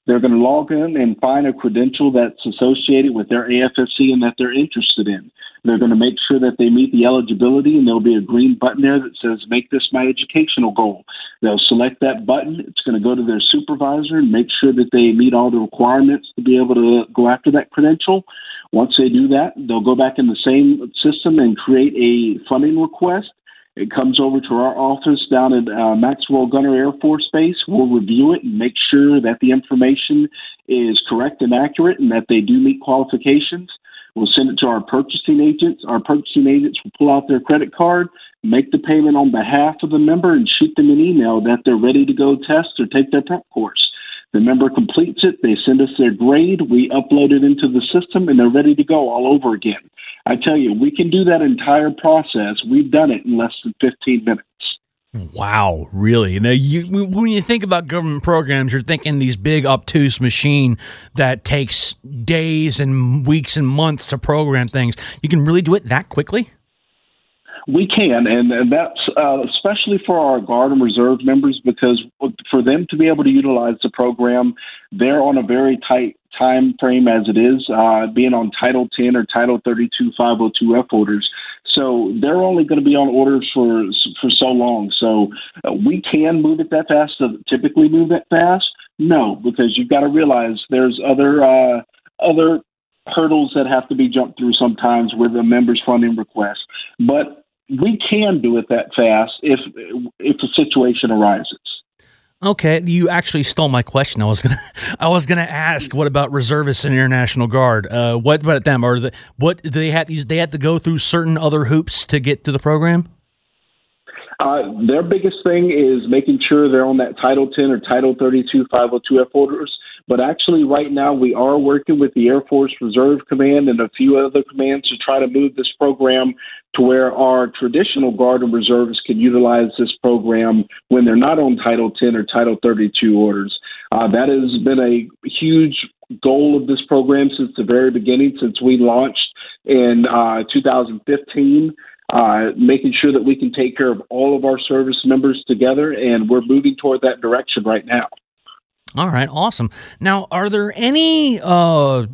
They're 0.07 0.21
going 0.21 0.33
to 0.35 0.39
log 0.39 0.71
in 0.71 0.97
and 0.97 1.19
find 1.19 1.47
a 1.47 1.53
credential 1.53 2.13
that's 2.13 2.45
associated 2.45 3.15
with 3.15 3.29
their 3.29 3.49
AFSC 3.49 4.13
and 4.13 4.23
that 4.23 4.35
they're 4.37 4.53
interested 4.53 5.09
in. 5.09 5.31
They're 5.65 5.79
going 5.79 5.91
to 5.91 5.97
make 5.97 6.17
sure 6.29 6.39
that 6.41 6.57
they 6.59 6.69
meet 6.69 6.93
the 6.93 7.07
eligibility, 7.07 7.79
and 7.79 7.87
there'll 7.87 8.01
be 8.01 8.17
a 8.17 8.21
green 8.21 8.59
button 8.61 8.83
there 8.83 9.01
that 9.01 9.17
says, 9.23 9.47
Make 9.49 9.71
this 9.71 9.89
my 9.93 10.07
educational 10.07 10.73
goal. 10.73 11.05
They'll 11.41 11.61
select 11.69 12.01
that 12.01 12.27
button. 12.27 12.61
It's 12.61 12.83
going 12.83 13.01
to 13.01 13.03
go 13.03 13.15
to 13.15 13.25
their 13.25 13.41
supervisor 13.41 14.19
and 14.19 14.31
make 14.31 14.49
sure 14.61 14.75
that 14.75 14.91
they 14.93 15.13
meet 15.13 15.33
all 15.33 15.51
the 15.51 15.57
requirements 15.57 16.29
to 16.37 16.43
be 16.43 16.59
able 16.59 16.75
to 16.75 17.05
go 17.15 17.31
after 17.31 17.51
that 17.53 17.71
credential. 17.71 18.25
Once 18.73 18.95
they 18.99 19.09
do 19.09 19.27
that, 19.29 19.53
they'll 19.57 19.81
go 19.81 19.97
back 19.97 20.15
in 20.19 20.27
the 20.27 20.37
same 20.45 20.93
system 21.01 21.39
and 21.39 21.57
create 21.57 21.95
a 21.97 22.45
funding 22.47 22.79
request 22.79 23.33
it 23.77 23.91
comes 23.91 24.21
over 24.21 24.41
to 24.41 24.55
our 24.55 24.77
office 24.77 25.27
down 25.31 25.53
at 25.53 25.67
uh, 25.69 25.97
Maxwell 25.97 26.47
Gunter 26.47 26.77
Air 26.77 26.93
Force 27.01 27.29
Base. 27.33 27.57
We'll 27.67 27.89
review 27.89 28.33
it 28.33 28.45
and 28.45 28.57
make 28.57 28.75
sure 28.91 29.21
that 29.21 29.39
the 29.41 29.51
information 29.51 30.29
is 30.69 31.03
correct 31.09 31.43
and 31.43 31.53
accurate 31.53 31.99
and 31.99 32.11
that 32.13 32.27
they 32.29 32.41
do 32.41 32.61
meet 32.61 32.81
qualifications. 32.81 33.71
We'll 34.15 34.31
send 34.33 34.51
it 34.51 34.59
to 34.61 34.67
our 34.67 34.81
purchasing 34.81 35.41
agents. 35.41 35.83
Our 35.89 36.01
purchasing 36.01 36.47
agents 36.47 36.79
will 36.85 36.93
pull 36.97 37.13
out 37.13 37.27
their 37.27 37.41
credit 37.41 37.75
card, 37.75 38.09
make 38.45 38.71
the 38.71 38.79
payment 38.79 39.17
on 39.17 39.33
behalf 39.33 39.77
of 39.83 39.91
the 39.91 39.99
member, 39.99 40.33
and 40.33 40.49
shoot 40.49 40.73
them 40.77 40.91
an 40.91 41.01
email 41.01 41.41
that 41.41 41.63
they're 41.65 41.77
ready 41.77 42.07
to 42.07 42.13
go 42.13 42.37
test 42.37 42.79
or 42.79 42.87
take 42.87 43.11
their 43.11 43.23
prep 43.23 43.43
course. 43.51 43.83
The 44.33 44.41
member 44.41 44.71
completes 44.71 45.21
it, 45.23 45.43
they 45.43 45.57
send 45.65 45.81
us 45.81 45.91
their 45.99 46.13
grade, 46.13 46.63
we 46.71 46.91
upload 46.91 47.31
it 47.31 47.45
into 47.45 47.69
the 47.69 47.83
system, 47.93 48.29
and 48.29 48.39
they're 48.39 48.49
ready 48.49 48.75
to 48.75 48.85
go 48.85 49.09
all 49.09 49.33
over 49.33 49.55
again. 49.55 49.91
I 50.27 50.37
tell 50.37 50.57
you, 50.57 50.73
we 50.73 50.91
can 50.91 51.11
do 51.11 51.25
that 51.25 51.43
entire 51.43 51.91
process. 51.91 52.63
We've 52.69 52.91
done 52.91 53.11
it 53.11 53.25
in 53.25 53.37
less 53.37 53.53
than 53.63 53.75
15 53.81 54.25
minutes. 54.25 54.49
Wow, 55.33 55.89
really? 55.93 56.41
Now, 56.41 56.51
you, 56.51 56.87
when 57.07 57.29
you 57.29 57.41
think 57.41 57.63
about 57.63 57.87
government 57.87 58.25
programs, 58.25 58.73
you're 58.73 58.83
thinking 58.83 59.21
these 59.21 59.37
big 59.37 59.65
obtuse 59.65 60.21
machine 60.21 60.77
that 61.15 61.45
takes 61.45 61.95
days 62.25 62.81
and 62.81 63.25
weeks 63.25 63.57
and 63.57 63.67
months 63.67 64.07
to 64.09 64.19
program 64.19 64.69
things. 64.69 64.97
You 65.23 65.29
can 65.29 65.45
really 65.45 65.63
do 65.63 65.77
it 65.77 65.89
that 65.89 66.09
quickly. 66.09 66.51
We 67.69 67.87
can, 67.87 68.27
and, 68.27 68.53
and 68.53 68.73
that's 68.73 69.01
uh, 69.17 69.43
especially 69.43 69.99
for 70.05 70.19
our 70.19 70.41
Guard 70.41 70.73
and 70.73 70.83
Reserve 70.83 71.21
members 71.23 71.61
because 71.65 72.03
for 72.51 72.63
them 72.63 72.87
to 72.91 72.97
be 72.97 73.09
able 73.09 73.25
to 73.25 73.31
utilize 73.31 73.77
the 73.83 73.91
program, 73.91 74.55
they're 74.93 75.23
on 75.23 75.39
a 75.39 75.43
very 75.43 75.79
tight 75.89 76.19
time 76.39 76.75
frame 76.79 77.09
as 77.09 77.29
it 77.29 77.37
is, 77.37 77.69
uh, 77.71 78.07
being 78.09 78.35
on 78.35 78.51
Title 78.59 78.89
10 78.97 79.17
or 79.17 79.25
Title 79.25 79.61
32 79.65 80.13
502F 80.19 80.93
orders. 80.93 81.29
So 81.75 82.13
they're 82.21 82.43
only 82.43 82.65
going 82.65 82.79
to 82.79 82.85
be 82.85 82.97
on 82.97 83.09
orders 83.09 83.51
for 83.53 83.85
for 84.21 84.31
so 84.31 84.47
long. 84.47 84.93
So 84.99 85.29
uh, 85.67 85.73
we 85.73 86.03
can 86.03 86.43
move 86.43 86.61
it 86.61 86.71
that 86.71 86.89
fast. 86.89 87.15
So 87.19 87.39
typically 87.49 87.89
move 87.89 88.11
it 88.13 88.25
fast. 88.31 88.67
No, 88.99 89.37
because 89.37 89.77
you've 89.77 89.89
got 89.89 90.01
to 90.01 90.09
realize 90.09 90.63
there's 90.71 91.01
other 91.05 91.43
uh, 91.43 91.83
other 92.21 92.61
hurdles 93.09 93.53
that 93.55 93.67
have 93.67 93.89
to 93.89 93.95
be 93.95 94.09
jumped 94.09 94.39
through 94.39 94.55
sometimes 94.55 95.13
with 95.15 95.35
a 95.37 95.43
member's 95.43 95.83
funding 95.85 96.17
request. 96.17 96.61
But 97.07 97.45
we 97.69 97.99
can 98.09 98.41
do 98.41 98.59
it 98.59 98.67
that 98.69 98.91
fast 98.95 99.33
if 99.43 99.61
if 100.19 100.37
a 100.43 100.49
situation 100.55 101.11
arises. 101.11 101.59
Okay, 102.43 102.83
you 102.85 103.09
actually 103.09 103.43
stole 103.43 103.69
my 103.69 103.83
question. 103.83 104.21
I 104.21 104.27
was 104.27 104.43
gonna, 104.43 104.59
I 105.01 105.09
was 105.09 105.27
gonna 105.27 105.43
ask, 105.43 105.95
what 105.95 106.07
about 106.07 106.33
reservists 106.33 106.85
and 106.85 106.95
international 106.95 107.47
guard? 107.47 107.87
Uh, 107.87 108.17
what 108.17 108.43
about 108.43 108.65
them? 108.65 108.85
Are 108.85 109.01
the 109.01 109.13
what 109.37 109.63
do 109.63 109.71
they 109.71 109.91
have? 109.91 110.09
They 110.09 110.37
have 110.39 110.51
to 110.51 110.59
go 110.59 110.79
through 110.79 110.99
certain 110.99 111.39
other 111.39 111.65
hoops 111.65 112.05
to 112.07 112.21
get 112.21 112.45
to 112.45 112.53
the 112.53 112.59
program. 112.59 113.09
Uh, 114.41 114.63
their 114.87 115.03
biggest 115.03 115.37
thing 115.45 115.71
is 115.71 116.09
making 116.11 116.41
sure 116.47 116.71
they're 116.71 116.85
on 116.85 116.97
that 116.97 117.17
Title 117.23 117.49
10 117.51 117.71
or 117.71 117.79
Title 117.81 118.17
32 118.19 118.67
502F 118.73 119.29
orders. 119.33 119.79
But 120.07 120.21
actually, 120.21 120.65
right 120.65 120.93
now, 120.93 121.15
we 121.15 121.33
are 121.33 121.59
working 121.59 121.99
with 121.99 122.13
the 122.15 122.29
Air 122.29 122.43
Force 122.43 122.75
Reserve 122.81 123.21
Command 123.27 123.69
and 123.69 123.81
a 123.81 123.89
few 123.97 124.19
other 124.19 124.43
commands 124.49 124.89
to 124.91 124.97
try 124.99 125.19
to 125.19 125.27
move 125.27 125.57
this 125.57 125.73
program 125.79 126.35
to 126.75 126.83
where 126.83 127.13
our 127.13 127.51
traditional 127.59 128.11
Guard 128.11 128.43
and 128.43 128.53
Reservists 128.53 129.03
can 129.07 129.19
utilize 129.19 129.71
this 129.79 129.93
program 130.03 130.65
when 130.89 131.07
they're 131.07 131.17
not 131.17 131.39
on 131.39 131.57
Title 131.57 131.91
10 131.91 132.17
or 132.17 132.25
Title 132.25 132.57
32 132.63 133.17
orders. 133.17 133.59
Uh, 133.93 134.07
that 134.09 134.29
has 134.29 134.63
been 134.63 134.79
a 134.79 135.09
huge 135.27 135.77
goal 136.23 136.61
of 136.61 136.67
this 136.67 136.85
program 136.87 137.31
since 137.37 137.53
the 137.57 137.65
very 137.65 137.91
beginning, 137.91 138.37
since 138.41 138.61
we 138.61 138.77
launched 138.77 139.29
in 139.65 140.05
uh, 140.11 140.43
2015. 140.53 141.75
Uh, 142.13 142.51
making 142.59 142.93
sure 143.01 143.11
that 143.11 143.25
we 143.25 143.35
can 143.35 143.51
take 143.51 143.75
care 143.79 143.91
of 143.91 144.03
all 144.11 144.37
of 144.37 144.45
our 144.45 144.59
service 144.59 145.01
members 145.07 145.43
together, 145.49 145.93
and 145.93 146.29
we're 146.29 146.43
moving 146.43 146.77
toward 146.77 147.01
that 147.01 147.23
direction 147.23 147.63
right 147.65 147.87
now. 147.87 148.07
All 148.97 149.09
right, 149.09 149.29
awesome. 149.29 149.71
Now, 149.99 150.29
are 150.31 150.49
there 150.49 150.73
any 150.77 151.41
uh, 151.43 152.07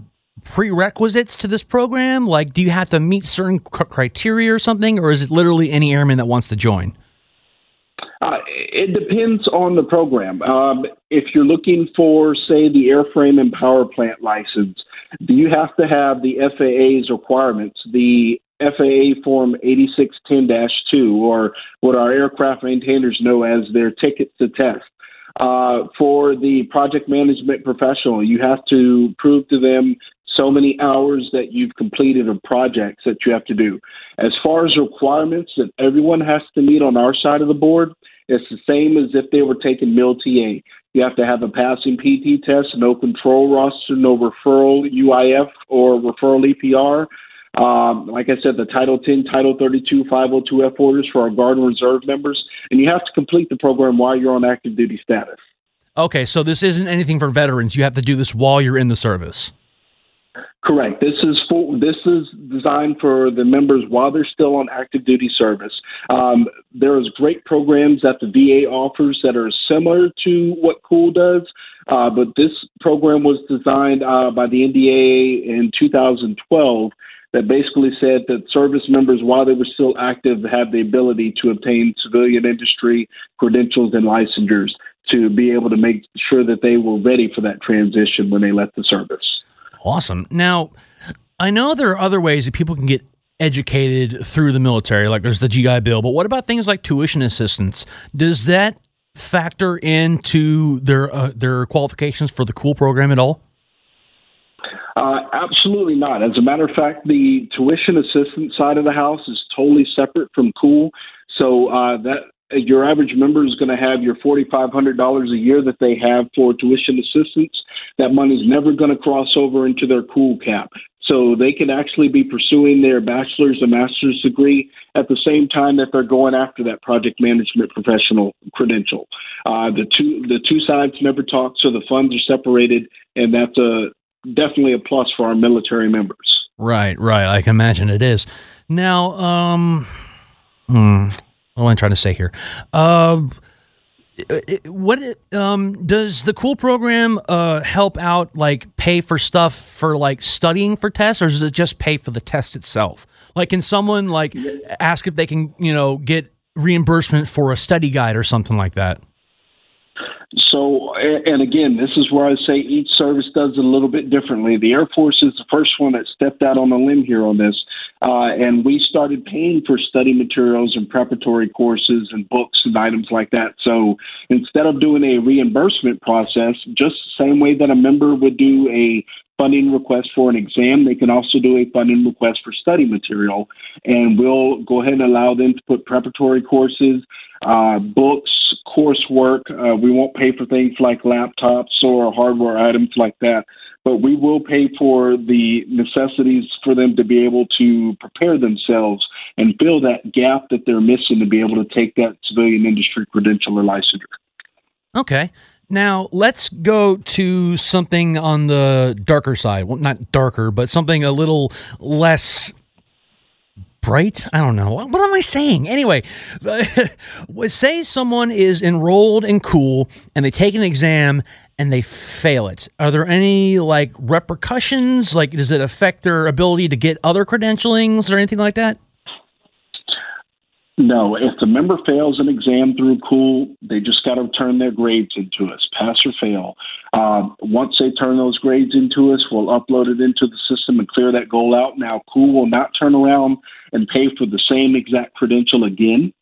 prerequisites 0.44 1.36
to 1.36 1.48
this 1.48 1.62
program? 1.62 2.26
Like, 2.26 2.54
do 2.54 2.62
you 2.62 2.70
have 2.70 2.88
to 2.90 3.00
meet 3.00 3.24
certain 3.24 3.58
criteria 3.58 4.54
or 4.54 4.58
something, 4.58 4.98
or 4.98 5.10
is 5.10 5.22
it 5.22 5.30
literally 5.30 5.70
any 5.70 5.92
airman 5.92 6.16
that 6.18 6.26
wants 6.26 6.48
to 6.48 6.56
join? 6.56 6.96
Uh, 8.22 8.38
it 8.46 8.92
depends 8.92 9.46
on 9.48 9.76
the 9.76 9.82
program. 9.82 10.42
Um, 10.42 10.84
if 11.10 11.34
you're 11.34 11.44
looking 11.44 11.88
for, 11.96 12.34
say, 12.34 12.68
the 12.68 12.88
airframe 12.88 13.40
and 13.40 13.52
power 13.52 13.84
plant 13.84 14.22
license, 14.22 14.78
do 15.26 15.34
you 15.34 15.48
have 15.50 15.74
to 15.76 15.86
have 15.86 16.22
the 16.22 16.36
FAA's 16.56 17.10
requirements, 17.10 17.80
the 17.92 18.40
FAA 18.60 19.20
Form 19.24 19.56
8610 19.62 20.68
2, 20.90 21.16
or 21.16 21.52
what 21.80 21.96
our 21.96 22.12
aircraft 22.12 22.62
maintainers 22.62 23.18
know 23.22 23.42
as 23.42 23.64
their 23.72 23.90
ticket 23.90 24.32
to 24.38 24.48
test? 24.48 24.84
Uh, 25.40 25.88
for 25.96 26.36
the 26.36 26.64
project 26.70 27.08
management 27.08 27.64
professional, 27.64 28.22
you 28.22 28.38
have 28.38 28.58
to 28.68 29.14
prove 29.16 29.48
to 29.48 29.58
them 29.58 29.96
so 30.36 30.50
many 30.50 30.76
hours 30.80 31.30
that 31.32 31.50
you've 31.50 31.74
completed 31.76 32.28
of 32.28 32.42
projects 32.42 33.02
that 33.06 33.16
you 33.24 33.32
have 33.32 33.44
to 33.46 33.54
do. 33.54 33.80
As 34.18 34.32
far 34.42 34.66
as 34.66 34.76
requirements 34.76 35.50
that 35.56 35.70
everyone 35.78 36.20
has 36.20 36.42
to 36.54 36.60
meet 36.60 36.82
on 36.82 36.98
our 36.98 37.14
side 37.14 37.40
of 37.40 37.48
the 37.48 37.54
board, 37.54 37.92
it's 38.28 38.44
the 38.50 38.58
same 38.68 39.02
as 39.02 39.10
if 39.14 39.30
they 39.30 39.40
were 39.40 39.54
taking 39.54 39.94
MIL-TA. 39.94 40.62
You 40.92 41.02
have 41.02 41.16
to 41.16 41.24
have 41.24 41.42
a 41.42 41.48
passing 41.48 41.96
PT 41.96 42.44
test, 42.44 42.76
no 42.76 42.94
control 42.94 43.54
roster, 43.54 43.96
no 43.96 44.18
referral 44.18 44.92
UIF 44.92 45.48
or 45.68 45.98
referral 45.98 46.44
EPR, 46.44 47.06
um, 47.58 48.06
like 48.06 48.28
I 48.28 48.40
said, 48.42 48.56
the 48.56 48.66
Title 48.66 48.98
10, 48.98 49.24
Title 49.24 49.56
32, 49.58 50.04
502F 50.04 50.78
orders 50.78 51.08
for 51.12 51.22
our 51.22 51.30
Guard 51.30 51.58
and 51.58 51.66
Reserve 51.66 52.02
members, 52.06 52.42
and 52.70 52.80
you 52.80 52.88
have 52.88 53.04
to 53.04 53.12
complete 53.12 53.48
the 53.48 53.56
program 53.56 53.98
while 53.98 54.16
you're 54.16 54.34
on 54.34 54.44
active 54.44 54.76
duty 54.76 55.00
status. 55.02 55.38
Okay, 55.96 56.24
so 56.24 56.42
this 56.42 56.62
isn't 56.62 56.86
anything 56.86 57.18
for 57.18 57.28
veterans. 57.28 57.74
You 57.74 57.82
have 57.82 57.94
to 57.94 58.02
do 58.02 58.14
this 58.14 58.34
while 58.34 58.60
you're 58.60 58.78
in 58.78 58.88
the 58.88 58.96
service. 58.96 59.52
Correct. 60.62 61.00
This 61.00 61.14
is 61.22 61.40
for, 61.48 61.78
this 61.78 61.96
is 62.06 62.28
designed 62.48 62.96
for 63.00 63.30
the 63.30 63.44
members 63.44 63.82
while 63.88 64.12
they're 64.12 64.28
still 64.30 64.56
on 64.56 64.68
active 64.70 65.04
duty 65.04 65.30
service. 65.36 65.72
Um, 66.10 66.46
there's 66.72 67.08
great 67.16 67.44
programs 67.46 68.02
that 68.02 68.18
the 68.20 68.26
VA 68.28 68.70
offers 68.70 69.18
that 69.24 69.36
are 69.36 69.50
similar 69.68 70.10
to 70.24 70.52
what 70.60 70.82
COOL 70.82 71.12
does, 71.12 71.42
uh, 71.88 72.10
but 72.10 72.28
this 72.36 72.52
program 72.80 73.24
was 73.24 73.38
designed 73.48 74.04
uh, 74.04 74.30
by 74.30 74.46
the 74.46 74.58
NDAA 74.58 75.46
in 75.48 75.70
2012 75.78 76.92
that 77.32 77.46
basically 77.46 77.90
said 78.00 78.22
that 78.28 78.44
service 78.50 78.82
members, 78.88 79.20
while 79.22 79.44
they 79.44 79.54
were 79.54 79.68
still 79.72 79.94
active, 79.98 80.38
had 80.42 80.72
the 80.72 80.80
ability 80.80 81.32
to 81.42 81.50
obtain 81.50 81.94
civilian 82.02 82.44
industry 82.44 83.08
credentials 83.38 83.94
and 83.94 84.04
licensures 84.04 84.70
to 85.10 85.30
be 85.30 85.52
able 85.52 85.70
to 85.70 85.76
make 85.76 86.04
sure 86.28 86.44
that 86.44 86.62
they 86.62 86.76
were 86.76 87.00
ready 87.00 87.30
for 87.34 87.40
that 87.40 87.62
transition 87.62 88.30
when 88.30 88.42
they 88.42 88.52
left 88.52 88.74
the 88.76 88.84
service. 88.84 89.24
Awesome. 89.84 90.26
Now, 90.30 90.70
I 91.38 91.50
know 91.50 91.74
there 91.74 91.90
are 91.90 91.98
other 91.98 92.20
ways 92.20 92.44
that 92.44 92.52
people 92.52 92.74
can 92.74 92.86
get 92.86 93.02
educated 93.38 94.26
through 94.26 94.52
the 94.52 94.60
military, 94.60 95.08
like 95.08 95.22
there's 95.22 95.40
the 95.40 95.48
GI 95.48 95.80
Bill, 95.80 96.02
but 96.02 96.10
what 96.10 96.26
about 96.26 96.46
things 96.46 96.66
like 96.66 96.82
tuition 96.82 97.22
assistance? 97.22 97.86
Does 98.14 98.44
that 98.44 98.78
factor 99.14 99.76
into 99.78 100.80
their 100.80 101.12
uh, 101.12 101.32
their 101.34 101.66
qualifications 101.66 102.30
for 102.30 102.44
the 102.44 102.52
COOL 102.52 102.74
program 102.74 103.10
at 103.10 103.18
all? 103.18 103.42
Uh, 104.96 105.20
absolutely 105.32 105.94
not. 105.94 106.22
As 106.22 106.36
a 106.36 106.42
matter 106.42 106.64
of 106.64 106.74
fact, 106.74 107.06
the 107.06 107.48
tuition 107.56 107.96
assistance 107.96 108.54
side 108.56 108.78
of 108.78 108.84
the 108.84 108.92
house 108.92 109.20
is 109.28 109.40
totally 109.54 109.86
separate 109.96 110.28
from 110.34 110.52
COOL. 110.60 110.90
So 111.38 111.68
uh, 111.68 111.96
that 112.02 112.30
your 112.52 112.88
average 112.88 113.12
member 113.14 113.46
is 113.46 113.54
going 113.54 113.68
to 113.68 113.76
have 113.76 114.02
your 114.02 114.16
$4,500 114.16 115.32
a 115.32 115.36
year 115.36 115.62
that 115.62 115.78
they 115.80 115.96
have 115.96 116.26
for 116.34 116.52
tuition 116.52 116.98
assistance. 116.98 117.52
That 117.98 118.10
money 118.10 118.34
is 118.34 118.42
never 118.44 118.72
going 118.72 118.90
to 118.90 118.96
cross 118.96 119.28
over 119.36 119.66
into 119.66 119.86
their 119.86 120.02
COOL 120.02 120.38
cap. 120.44 120.70
So 121.02 121.34
they 121.38 121.52
can 121.52 121.70
actually 121.70 122.08
be 122.08 122.22
pursuing 122.22 122.82
their 122.82 123.00
bachelor's 123.00 123.58
and 123.60 123.70
master's 123.70 124.20
degree 124.22 124.70
at 124.94 125.08
the 125.08 125.18
same 125.24 125.48
time 125.48 125.76
that 125.78 125.88
they're 125.92 126.02
going 126.02 126.34
after 126.34 126.62
that 126.64 126.82
project 126.82 127.20
management 127.20 127.70
professional 127.70 128.32
credential. 128.54 129.08
Uh, 129.46 129.70
the 129.70 129.86
two 129.96 130.22
the 130.28 130.38
two 130.46 130.60
sides 130.60 130.92
never 131.00 131.22
talk, 131.22 131.54
so 131.58 131.72
the 131.72 131.82
funds 131.88 132.14
are 132.14 132.36
separated, 132.36 132.86
and 133.16 133.34
that's 133.34 133.56
a 133.58 133.88
definitely 134.24 134.72
a 134.72 134.78
plus 134.78 135.08
for 135.16 135.26
our 135.26 135.34
military 135.34 135.88
members. 135.88 136.16
Right, 136.58 136.98
right. 136.98 137.26
I 137.26 137.42
can 137.42 137.50
imagine 137.50 137.88
it 137.88 138.02
is. 138.02 138.26
Now, 138.68 139.12
um, 139.12 139.86
hmm, 140.68 141.08
what 141.54 141.62
am 141.62 141.66
I 141.66 141.74
trying 141.74 141.90
to 141.90 141.96
say 141.96 142.12
here? 142.12 142.32
Uh, 142.72 143.22
what 144.66 144.98
um, 145.32 145.86
does 145.86 146.22
the 146.24 146.34
cool 146.34 146.56
program 146.56 147.18
uh, 147.28 147.62
help 147.62 147.98
out 147.98 148.36
like 148.36 148.76
pay 148.76 149.00
for 149.00 149.18
stuff 149.18 149.54
for 149.54 149.96
like 149.96 150.22
studying 150.22 150.76
for 150.76 150.90
tests 150.90 151.22
or 151.22 151.28
does 151.28 151.42
it 151.42 151.52
just 151.52 151.78
pay 151.78 151.96
for 151.96 152.10
the 152.10 152.20
test 152.20 152.56
itself 152.56 153.06
like 153.34 153.50
can 153.50 153.62
someone 153.62 154.08
like 154.08 154.36
ask 154.78 155.06
if 155.06 155.16
they 155.16 155.26
can 155.26 155.54
you 155.58 155.72
know 155.72 155.96
get 155.96 156.32
reimbursement 156.56 157.28
for 157.28 157.52
a 157.52 157.56
study 157.56 157.90
guide 157.90 158.16
or 158.16 158.24
something 158.24 158.56
like 158.56 158.74
that 158.74 159.00
so, 160.50 160.94
and 160.96 161.42
again, 161.42 161.76
this 161.76 161.90
is 161.96 162.10
where 162.10 162.26
I 162.26 162.34
say 162.46 162.56
each 162.56 162.88
service 162.96 163.26
does 163.34 163.52
it 163.52 163.64
a 163.64 163.68
little 163.68 163.88
bit 163.88 164.10
differently. 164.10 164.56
The 164.56 164.72
Air 164.72 164.86
Force 164.94 165.22
is 165.22 165.34
the 165.36 165.44
first 165.50 165.72
one 165.78 165.92
that 165.92 166.06
stepped 166.06 166.42
out 166.42 166.58
on 166.58 166.72
a 166.72 166.76
limb 166.76 167.04
here 167.04 167.24
on 167.24 167.38
this, 167.38 167.64
uh, 168.02 168.32
and 168.32 168.64
we 168.64 168.78
started 168.88 169.24
paying 169.24 169.62
for 169.66 169.78
study 169.78 170.12
materials 170.12 170.74
and 170.76 170.88
preparatory 170.88 171.48
courses 171.48 172.08
and 172.12 172.28
books 172.28 172.60
and 172.64 172.76
items 172.76 173.08
like 173.10 173.30
that. 173.30 173.54
So, 173.62 173.96
instead 174.30 174.66
of 174.66 174.80
doing 174.80 175.04
a 175.04 175.18
reimbursement 175.18 176.00
process, 176.02 176.54
just 176.74 176.96
the 176.96 177.24
same 177.24 177.40
way 177.40 177.54
that 177.56 177.70
a 177.70 177.76
member 177.76 178.14
would 178.14 178.36
do 178.36 178.68
a 178.70 179.04
funding 179.40 179.72
request 179.72 180.10
for 180.14 180.28
an 180.28 180.36
exam. 180.36 180.84
They 180.84 180.94
can 180.94 181.08
also 181.08 181.38
do 181.38 181.56
a 181.56 181.64
funding 181.72 182.04
request 182.04 182.40
for 182.44 182.52
study 182.52 182.84
material, 182.84 183.48
and 183.86 184.18
we'll 184.18 184.62
go 184.64 184.82
ahead 184.82 184.92
and 184.92 185.02
allow 185.02 185.34
them 185.34 185.54
to 185.54 185.62
put 185.66 185.86
preparatory 185.86 186.42
courses, 186.42 187.02
uh, 187.40 187.78
books, 187.78 188.30
coursework. 188.66 189.42
Uh, 189.50 189.76
we 189.76 189.90
won't 189.90 190.14
pay 190.14 190.36
for 190.36 190.44
things 190.44 190.74
like 190.78 191.02
laptops 191.02 191.82
or 191.82 192.12
hardware 192.12 192.58
items 192.58 192.90
like 192.96 193.14
that, 193.22 193.46
but 193.84 193.96
we 193.96 194.14
will 194.14 194.40
pay 194.40 194.68
for 194.78 195.16
the 195.16 195.64
necessities 195.68 196.44
for 196.62 196.74
them 196.74 196.96
to 196.96 197.04
be 197.04 197.24
able 197.24 197.46
to 197.58 197.94
prepare 198.00 198.38
themselves 198.38 199.06
and 199.36 199.54
fill 199.58 199.80
that 199.80 200.12
gap 200.12 200.48
that 200.50 200.60
they're 200.66 200.80
missing 200.80 201.18
to 201.18 201.26
be 201.26 201.40
able 201.40 201.62
to 201.62 201.74
take 201.74 201.94
that 201.94 202.16
civilian 202.24 202.66
industry 202.66 203.06
credential 203.06 203.58
or 203.58 203.62
licensure. 203.62 204.04
Okay. 204.94 205.30
Now, 205.68 206.08
let's 206.10 206.48
go 206.48 206.96
to 206.96 207.56
something 207.56 208.18
on 208.18 208.48
the 208.48 208.98
darker 209.04 209.36
side. 209.36 209.64
Well, 209.64 209.78
not 209.78 210.10
darker, 210.10 210.50
but 210.50 210.68
something 210.68 211.04
a 211.04 211.12
little 211.12 211.52
less 211.78 212.52
bright. 213.80 214.26
I 214.32 214.38
don't 214.38 214.56
know. 214.56 214.72
What, 214.72 214.94
am 214.94 215.14
I 215.14 215.20
saying? 215.20 215.68
Anyway, 215.68 216.02
say 217.48 217.84
someone 217.84 218.30
is 218.30 218.62
enrolled 218.62 219.24
in 219.24 219.40
cool 219.40 219.88
and 220.14 220.24
they 220.24 220.30
take 220.30 220.54
an 220.54 220.62
exam 220.62 221.22
and 221.60 221.70
they 221.70 221.82
fail 221.82 222.48
it. 222.48 222.68
Are 222.78 222.90
there 222.90 223.06
any 223.06 223.58
like 223.58 223.92
repercussions? 223.98 225.14
Like, 225.14 225.32
does 225.32 225.50
it 225.50 225.60
affect 225.60 226.04
their 226.04 226.26
ability 226.26 226.70
to 226.70 226.76
get 226.76 226.96
other 227.04 227.26
credentialings 227.26 228.10
or 228.10 228.16
anything 228.16 228.38
like 228.38 228.54
that? 228.54 228.78
No, 230.78 231.14
if 231.16 231.34
the 231.38 231.46
member 231.46 231.76
fails 231.84 232.18
an 232.18 232.30
exam 232.30 232.72
through 232.74 233.00
Cool, 233.06 233.54
they 233.60 233.80
just 233.80 234.02
got 234.06 234.14
to 234.14 234.28
turn 234.30 234.58
their 234.58 234.70
grades 234.70 235.10
into 235.14 235.52
us, 235.52 235.68
pass 235.78 235.98
or 236.06 236.12
fail. 236.18 236.54
Uh, 236.94 237.28
once 237.42 237.76
they 237.78 237.90
turn 237.90 238.16
those 238.16 238.38
grades 238.38 238.74
into 238.74 239.12
us, 239.12 239.22
we'll 239.30 239.48
upload 239.48 239.88
it 239.88 240.00
into 240.00 240.26
the 240.26 240.38
system 240.48 240.78
and 240.78 240.88
clear 240.88 241.12
that 241.12 241.28
goal 241.28 241.54
out. 241.54 241.76
Now, 241.76 242.00
Cool 242.10 242.32
will 242.32 242.48
not 242.48 242.70
turn 242.80 242.94
around 242.94 243.36
and 243.74 243.86
pay 243.88 244.06
for 244.16 244.24
the 244.24 244.40
same 244.48 244.74
exact 244.74 245.12
credential 245.12 245.64
again. 245.64 246.14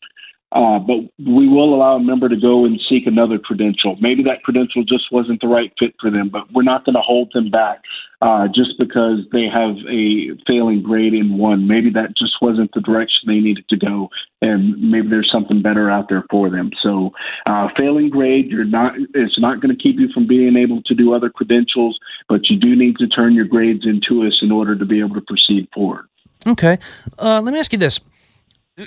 Uh, 0.51 0.79
but 0.79 0.97
we 1.19 1.47
will 1.47 1.75
allow 1.75 1.95
a 1.95 1.99
member 1.99 2.27
to 2.27 2.35
go 2.35 2.65
and 2.65 2.81
seek 2.89 3.05
another 3.05 3.37
credential. 3.37 3.95
Maybe 4.01 4.23
that 4.23 4.41
credential 4.43 4.83
just 4.83 5.11
wasn't 5.11 5.41
the 5.41 5.47
right 5.47 5.71
fit 5.77 5.93
for 6.01 6.09
them, 6.09 6.29
but 6.29 6.51
we're 6.51 6.63
not 6.63 6.85
going 6.85 6.95
to 6.95 7.01
hold 7.01 7.31
them 7.33 7.51
back 7.51 7.81
uh, 8.21 8.47
just 8.47 8.71
because 8.77 9.19
they 9.31 9.45
have 9.45 9.75
a 9.89 10.35
failing 10.47 10.81
grade 10.81 11.13
in 11.13 11.37
one. 11.37 11.67
Maybe 11.67 11.89
that 11.91 12.17
just 12.17 12.33
wasn't 12.41 12.71
the 12.73 12.81
direction 12.81 13.27
they 13.27 13.39
needed 13.39 13.65
to 13.69 13.77
go, 13.77 14.09
and 14.41 14.75
maybe 14.81 15.07
there's 15.07 15.29
something 15.31 15.61
better 15.61 15.89
out 15.89 16.09
there 16.09 16.25
for 16.31 16.49
them. 16.49 16.71
So, 16.81 17.11
uh, 17.45 17.67
failing 17.77 18.09
grade, 18.09 18.49
you're 18.49 18.65
not 18.65 18.93
it's 19.13 19.39
not 19.39 19.61
going 19.61 19.75
to 19.75 19.81
keep 19.81 19.99
you 19.99 20.09
from 20.13 20.27
being 20.27 20.57
able 20.57 20.81
to 20.83 20.95
do 20.95 21.13
other 21.13 21.29
credentials, 21.29 21.97
but 22.27 22.49
you 22.49 22.59
do 22.59 22.75
need 22.75 22.97
to 22.97 23.07
turn 23.07 23.35
your 23.35 23.45
grades 23.45 23.85
into 23.85 24.25
us 24.25 24.39
in 24.41 24.51
order 24.51 24.75
to 24.75 24.85
be 24.85 24.99
able 24.99 25.15
to 25.15 25.21
proceed 25.21 25.69
forward. 25.73 26.07
Okay, 26.47 26.77
uh, 27.19 27.39
let 27.41 27.53
me 27.53 27.59
ask 27.59 27.71
you 27.71 27.79
this: 27.79 27.99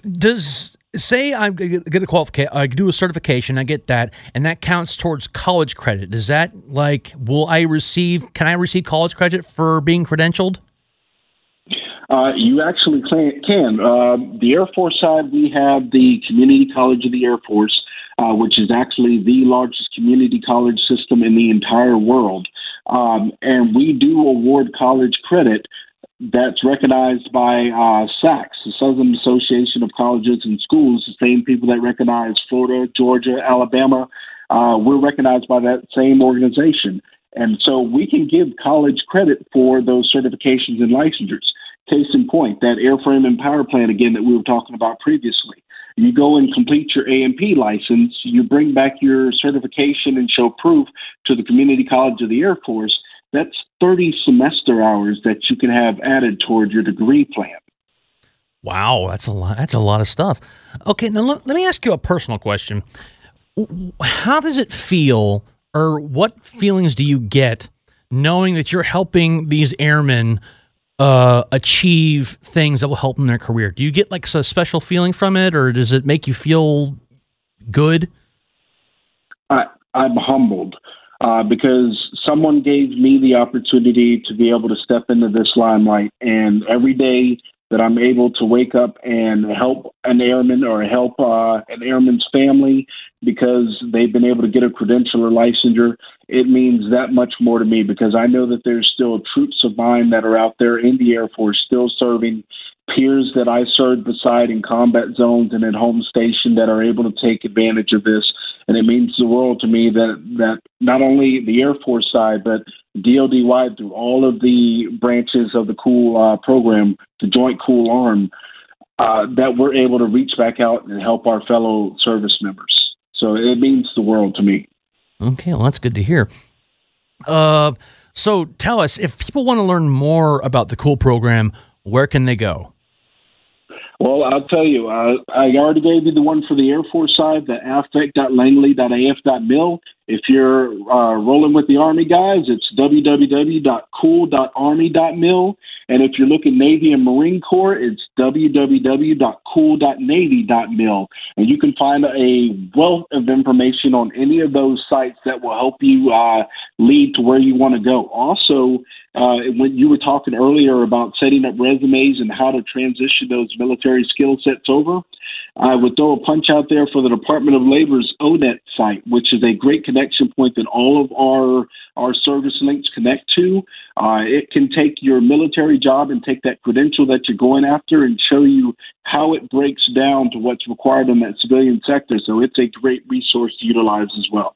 Does 0.02 0.76
say 0.96 1.32
I'm 1.34 1.54
get 1.54 2.02
a 2.02 2.06
qualification, 2.06 2.50
I 2.52 2.66
do 2.66 2.88
a 2.88 2.92
certification, 2.92 3.58
I 3.58 3.64
get 3.64 3.86
that, 3.86 4.12
and 4.34 4.44
that 4.44 4.60
counts 4.60 4.96
towards 4.96 5.26
college 5.26 5.76
credit. 5.76 6.10
Does 6.10 6.26
that 6.26 6.68
like 6.68 7.12
will 7.18 7.46
I 7.46 7.60
receive? 7.60 8.32
Can 8.34 8.46
I 8.46 8.52
receive 8.52 8.84
college 8.84 9.16
credit 9.16 9.44
for 9.44 9.80
being 9.80 10.04
credentialed? 10.04 10.58
Uh, 12.10 12.32
you 12.36 12.60
actually 12.60 13.00
can. 13.10 13.80
Uh, 13.80 14.16
the 14.38 14.52
Air 14.52 14.66
Force 14.74 14.98
side, 15.00 15.32
we 15.32 15.50
have 15.54 15.90
the 15.92 16.20
Community 16.26 16.68
College 16.74 17.06
of 17.06 17.12
the 17.12 17.24
Air 17.24 17.38
Force, 17.46 17.82
uh, 18.18 18.34
which 18.34 18.58
is 18.58 18.70
actually 18.70 19.22
the 19.24 19.46
largest 19.46 19.88
community 19.94 20.38
college 20.40 20.78
system 20.86 21.22
in 21.22 21.34
the 21.34 21.48
entire 21.48 21.96
world. 21.96 22.46
Um, 22.86 23.32
and 23.40 23.74
we 23.74 23.94
do 23.94 24.20
award 24.20 24.74
college 24.78 25.14
credit 25.24 25.66
that's 26.30 26.64
recognized 26.64 27.32
by 27.32 27.66
uh, 27.74 28.06
SACS, 28.22 28.56
the 28.64 28.72
Southern 28.78 29.14
Association 29.14 29.82
of 29.82 29.90
Colleges 29.96 30.42
and 30.44 30.60
Schools, 30.60 31.04
the 31.06 31.26
same 31.26 31.44
people 31.44 31.68
that 31.68 31.82
recognize 31.82 32.34
Florida, 32.48 32.90
Georgia, 32.96 33.38
Alabama. 33.44 34.08
Uh, 34.48 34.78
we're 34.78 35.00
recognized 35.00 35.48
by 35.48 35.58
that 35.60 35.82
same 35.96 36.22
organization. 36.22 37.02
And 37.34 37.58
so 37.64 37.80
we 37.80 38.06
can 38.06 38.28
give 38.28 38.48
college 38.62 39.02
credit 39.08 39.46
for 39.52 39.82
those 39.82 40.12
certifications 40.14 40.78
and 40.78 40.92
licensures. 40.92 41.48
Case 41.90 42.06
in 42.14 42.28
point, 42.28 42.60
that 42.60 42.76
airframe 42.78 43.26
and 43.26 43.38
power 43.38 43.64
plant 43.64 43.90
again 43.90 44.12
that 44.12 44.22
we 44.22 44.36
were 44.36 44.44
talking 44.44 44.76
about 44.76 45.00
previously. 45.00 45.64
You 45.96 46.14
go 46.14 46.36
and 46.36 46.54
complete 46.54 46.92
your 46.94 47.08
A&P 47.08 47.54
license, 47.56 48.16
you 48.22 48.44
bring 48.44 48.72
back 48.72 48.94
your 49.00 49.32
certification 49.32 50.16
and 50.16 50.30
show 50.30 50.54
proof 50.58 50.86
to 51.26 51.34
the 51.34 51.42
Community 51.42 51.84
College 51.84 52.22
of 52.22 52.28
the 52.28 52.40
Air 52.40 52.56
Force, 52.64 52.96
that's 53.32 53.56
30 53.82 54.14
semester 54.24 54.80
hours 54.80 55.20
that 55.24 55.50
you 55.50 55.56
can 55.56 55.68
have 55.68 55.98
added 56.00 56.40
toward 56.46 56.70
your 56.70 56.84
degree 56.84 57.24
plan. 57.24 57.56
Wow, 58.62 59.08
that's 59.10 59.26
a 59.26 59.32
lot. 59.32 59.56
That's 59.56 59.74
a 59.74 59.80
lot 59.80 60.00
of 60.00 60.08
stuff. 60.08 60.40
Okay, 60.86 61.08
now 61.08 61.22
let, 61.22 61.46
let 61.48 61.56
me 61.56 61.66
ask 61.66 61.84
you 61.84 61.92
a 61.92 61.98
personal 61.98 62.38
question. 62.38 62.84
How 64.00 64.38
does 64.38 64.56
it 64.56 64.70
feel, 64.70 65.44
or 65.74 65.98
what 65.98 66.44
feelings 66.44 66.94
do 66.94 67.04
you 67.04 67.18
get 67.18 67.68
knowing 68.08 68.54
that 68.54 68.70
you're 68.70 68.84
helping 68.84 69.48
these 69.48 69.74
airmen 69.80 70.40
uh, 71.00 71.42
achieve 71.50 72.38
things 72.42 72.82
that 72.82 72.88
will 72.88 72.94
help 72.94 73.16
them 73.16 73.24
in 73.24 73.28
their 73.28 73.38
career? 73.38 73.72
Do 73.72 73.82
you 73.82 73.90
get 73.90 74.12
like 74.12 74.32
a 74.32 74.44
special 74.44 74.80
feeling 74.80 75.12
from 75.12 75.36
it, 75.36 75.56
or 75.56 75.72
does 75.72 75.90
it 75.90 76.06
make 76.06 76.28
you 76.28 76.34
feel 76.34 76.96
good? 77.68 78.08
I, 79.50 79.64
I'm 79.92 80.14
humbled 80.16 80.76
uh, 81.22 81.42
because 81.44 82.10
someone 82.26 82.62
gave 82.62 82.90
me 82.90 83.18
the 83.20 83.36
opportunity 83.36 84.22
to 84.26 84.34
be 84.34 84.50
able 84.50 84.68
to 84.68 84.76
step 84.82 85.04
into 85.08 85.28
this 85.28 85.52
limelight. 85.54 86.10
And 86.20 86.64
every 86.68 86.94
day 86.94 87.38
that 87.70 87.80
I'm 87.80 87.96
able 87.96 88.30
to 88.32 88.44
wake 88.44 88.74
up 88.74 88.98
and 89.02 89.46
help 89.50 89.94
an 90.04 90.20
airman 90.20 90.62
or 90.64 90.82
help 90.82 91.18
uh, 91.18 91.62
an 91.68 91.82
airman's 91.82 92.26
family 92.30 92.86
because 93.22 93.82
they've 93.92 94.12
been 94.12 94.26
able 94.26 94.42
to 94.42 94.48
get 94.48 94.64
a 94.64 94.68
credential 94.68 95.24
or 95.24 95.30
licensure, 95.30 95.94
it 96.28 96.48
means 96.48 96.90
that 96.90 97.12
much 97.12 97.34
more 97.40 97.58
to 97.60 97.64
me 97.64 97.82
because 97.82 98.14
I 98.14 98.26
know 98.26 98.46
that 98.48 98.62
there's 98.64 98.90
still 98.92 99.20
troops 99.32 99.62
of 99.64 99.76
mine 99.76 100.10
that 100.10 100.24
are 100.24 100.36
out 100.36 100.56
there 100.58 100.76
in 100.76 100.98
the 100.98 101.14
Air 101.14 101.28
Force 101.34 101.62
still 101.64 101.90
serving 101.98 102.44
peers 102.94 103.32
that 103.36 103.48
I 103.48 103.62
served 103.74 104.04
beside 104.04 104.50
in 104.50 104.60
combat 104.60 105.14
zones 105.16 105.52
and 105.54 105.64
at 105.64 105.74
home 105.74 106.02
station 106.02 106.56
that 106.56 106.68
are 106.68 106.82
able 106.82 107.10
to 107.10 107.20
take 107.22 107.44
advantage 107.44 107.92
of 107.92 108.04
this. 108.04 108.24
And 108.68 108.76
it 108.76 108.84
means 108.84 109.14
the 109.18 109.26
world 109.26 109.60
to 109.60 109.66
me 109.66 109.90
that, 109.90 110.22
that 110.38 110.60
not 110.80 111.02
only 111.02 111.44
the 111.44 111.60
Air 111.62 111.74
Force 111.84 112.08
side, 112.12 112.44
but 112.44 112.62
DOD 113.00 113.44
wide 113.44 113.76
through 113.76 113.92
all 113.92 114.28
of 114.28 114.40
the 114.40 114.86
branches 115.00 115.50
of 115.54 115.66
the 115.66 115.74
Cool 115.74 116.16
uh, 116.16 116.36
program, 116.38 116.96
the 117.20 117.26
Joint 117.26 117.60
Cool 117.64 117.90
Arm, 117.90 118.30
uh, 118.98 119.26
that 119.36 119.56
we're 119.56 119.74
able 119.74 119.98
to 119.98 120.04
reach 120.04 120.32
back 120.38 120.60
out 120.60 120.86
and 120.86 121.00
help 121.00 121.26
our 121.26 121.44
fellow 121.46 121.96
service 122.00 122.38
members. 122.40 122.94
So 123.14 123.34
it 123.34 123.58
means 123.58 123.88
the 123.96 124.02
world 124.02 124.34
to 124.36 124.42
me. 124.42 124.68
Okay, 125.20 125.52
well, 125.52 125.64
that's 125.64 125.78
good 125.78 125.94
to 125.94 126.02
hear. 126.02 126.28
Uh, 127.26 127.72
so 128.14 128.44
tell 128.44 128.80
us 128.80 128.98
if 128.98 129.18
people 129.18 129.44
want 129.44 129.58
to 129.58 129.62
learn 129.62 129.88
more 129.88 130.40
about 130.40 130.68
the 130.68 130.76
Cool 130.76 130.96
program, 130.96 131.52
where 131.82 132.06
can 132.06 132.26
they 132.26 132.36
go? 132.36 132.71
Well, 134.02 134.24
I'll 134.24 134.48
tell 134.48 134.64
you, 134.64 134.88
uh, 134.88 135.18
I 135.32 135.54
already 135.54 135.80
gave 135.80 136.06
you 136.06 136.10
the 136.10 136.22
one 136.22 136.42
for 136.48 136.56
the 136.56 136.70
Air 136.70 136.82
Force 136.90 137.16
side, 137.16 137.46
the 137.46 137.58
AFVEC.langley.af.mil. 137.64 139.80
If 140.08 140.22
you're 140.28 140.72
uh, 140.90 141.14
rolling 141.14 141.54
with 141.54 141.68
the 141.68 141.76
Army 141.76 142.04
guys, 142.04 142.46
it's 142.48 142.68
www.cool.army.mil. 142.76 145.56
And 145.88 146.02
if 146.02 146.18
you're 146.18 146.26
looking 146.26 146.58
Navy 146.58 146.92
and 146.92 147.04
Marine 147.04 147.40
Corps, 147.40 147.76
it's 147.76 148.02
www.cool.navy.mil. 148.18 151.08
And 151.36 151.48
you 151.48 151.58
can 151.58 151.72
find 151.78 152.04
a 152.04 152.48
wealth 152.76 153.06
of 153.12 153.28
information 153.28 153.94
on 153.94 154.10
any 154.16 154.40
of 154.40 154.52
those 154.52 154.84
sites 154.90 155.20
that 155.24 155.40
will 155.40 155.54
help 155.54 155.76
you 155.80 156.12
uh, 156.12 156.42
lead 156.80 157.14
to 157.14 157.22
where 157.22 157.38
you 157.38 157.54
want 157.54 157.74
to 157.74 157.80
go. 157.80 158.06
Also, 158.06 158.82
uh, 159.14 159.36
when 159.56 159.76
you 159.76 159.88
were 159.88 159.98
talking 159.98 160.34
earlier 160.34 160.82
about 160.82 161.12
setting 161.20 161.44
up 161.44 161.54
resumes 161.58 162.18
and 162.18 162.32
how 162.32 162.50
to 162.50 162.62
transition 162.62 163.28
those 163.28 163.48
military 163.58 164.04
skill 164.08 164.36
sets 164.42 164.66
over, 164.68 165.00
I 165.56 165.74
would 165.74 165.96
throw 165.96 166.12
a 166.12 166.20
punch 166.20 166.46
out 166.50 166.66
there 166.70 166.86
for 166.90 167.02
the 167.02 167.10
Department 167.10 167.56
of 167.56 167.62
Labor's 167.62 168.14
ONET 168.20 168.60
site, 168.74 169.02
which 169.06 169.34
is 169.34 169.42
a 169.44 169.52
great 169.52 169.84
connection 169.84 170.32
point 170.34 170.54
that 170.56 170.66
all 170.66 171.04
of 171.04 171.12
our 171.12 171.66
our 171.96 172.14
service 172.14 172.56
links 172.62 172.88
connect 172.94 173.30
to. 173.36 173.62
Uh, 173.98 174.24
it 174.24 174.50
can 174.50 174.70
take 174.70 174.94
your 175.02 175.20
military 175.20 175.78
job 175.78 176.10
and 176.10 176.24
take 176.24 176.40
that 176.42 176.62
credential 176.62 177.04
that 177.04 177.28
you're 177.28 177.36
going 177.36 177.66
after 177.66 178.04
and 178.04 178.18
show 178.30 178.44
you 178.44 178.74
how 179.02 179.34
it 179.34 179.50
breaks 179.50 179.82
down 179.94 180.30
to 180.30 180.38
what's 180.38 180.66
required 180.66 181.10
in 181.10 181.20
that 181.20 181.34
civilian 181.38 181.82
sector. 181.86 182.18
So 182.24 182.40
it's 182.40 182.58
a 182.58 182.66
great 182.80 183.02
resource 183.08 183.54
to 183.60 183.66
utilize 183.66 184.08
as 184.16 184.26
well. 184.32 184.54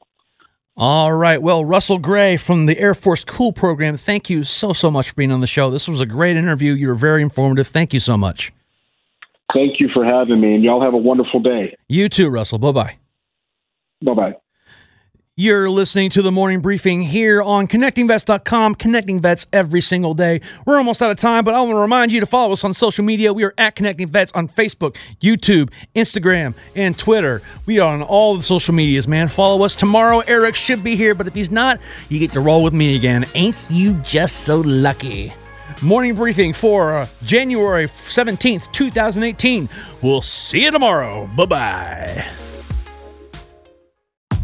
All 0.77 1.11
right. 1.11 1.41
Well, 1.41 1.65
Russell 1.65 1.97
Gray 1.97 2.37
from 2.37 2.67
the 2.67 2.77
Air 2.77 2.93
Force 2.93 3.23
Cool 3.23 3.51
program, 3.51 3.97
thank 3.97 4.29
you 4.29 4.43
so, 4.43 4.73
so 4.73 4.91
much 4.91 5.09
for 5.09 5.15
being 5.15 5.31
on 5.31 5.39
the 5.39 5.47
show. 5.47 5.71
This 5.71 5.87
was 5.87 5.99
a 5.99 6.05
great 6.05 6.37
interview. 6.37 6.73
You 6.73 6.89
were 6.89 6.95
very 6.95 7.23
informative. 7.23 7.67
Thank 7.67 7.93
you 7.93 7.99
so 7.99 8.15
much. 8.15 8.53
Thank 9.53 9.79
you 9.79 9.89
for 9.91 10.05
having 10.05 10.39
me, 10.39 10.53
and 10.53 10.63
y'all 10.63 10.81
have 10.81 10.93
a 10.93 10.97
wonderful 10.97 11.39
day. 11.39 11.75
You 11.87 12.09
too, 12.09 12.29
Russell. 12.29 12.59
Bye 12.59 12.71
bye. 12.71 12.97
Bye 14.03 14.13
bye. 14.13 14.35
You're 15.39 15.69
listening 15.69 16.09
to 16.09 16.23
the 16.23 16.31
morning 16.31 16.61
briefing 16.61 17.03
here 17.03 17.43
on 17.43 17.67
connectingvets.com, 17.67 18.73
connecting 18.73 19.21
vets 19.21 19.45
every 19.53 19.81
single 19.81 20.15
day. 20.15 20.41
We're 20.65 20.77
almost 20.79 20.99
out 20.99 21.11
of 21.11 21.19
time, 21.19 21.43
but 21.45 21.53
I 21.53 21.59
want 21.59 21.73
to 21.73 21.75
remind 21.75 22.11
you 22.11 22.19
to 22.21 22.25
follow 22.25 22.53
us 22.53 22.63
on 22.63 22.73
social 22.73 23.05
media. 23.05 23.31
We 23.31 23.43
are 23.43 23.53
at 23.55 23.75
Connecting 23.75 24.07
Vets 24.07 24.31
on 24.31 24.47
Facebook, 24.47 24.97
YouTube, 25.21 25.69
Instagram, 25.95 26.55
and 26.75 26.97
Twitter. 26.97 27.43
We 27.67 27.77
are 27.77 27.93
on 27.93 28.01
all 28.01 28.35
the 28.35 28.41
social 28.41 28.73
medias, 28.73 29.07
man. 29.07 29.27
Follow 29.27 29.63
us 29.63 29.75
tomorrow. 29.75 30.21
Eric 30.21 30.55
should 30.55 30.83
be 30.83 30.95
here, 30.95 31.13
but 31.13 31.27
if 31.27 31.35
he's 31.35 31.51
not, 31.51 31.79
you 32.09 32.17
get 32.17 32.31
to 32.31 32.39
roll 32.39 32.63
with 32.63 32.73
me 32.73 32.95
again. 32.95 33.23
Ain't 33.35 33.57
you 33.69 33.93
just 33.99 34.37
so 34.37 34.61
lucky? 34.61 35.31
Morning 35.83 36.15
briefing 36.15 36.51
for 36.51 36.97
uh, 36.97 37.07
January 37.25 37.85
17th, 37.85 38.71
2018. 38.71 39.69
We'll 40.01 40.23
see 40.23 40.63
you 40.63 40.71
tomorrow. 40.71 41.29
Bye 41.35 41.45
bye. 41.45 42.25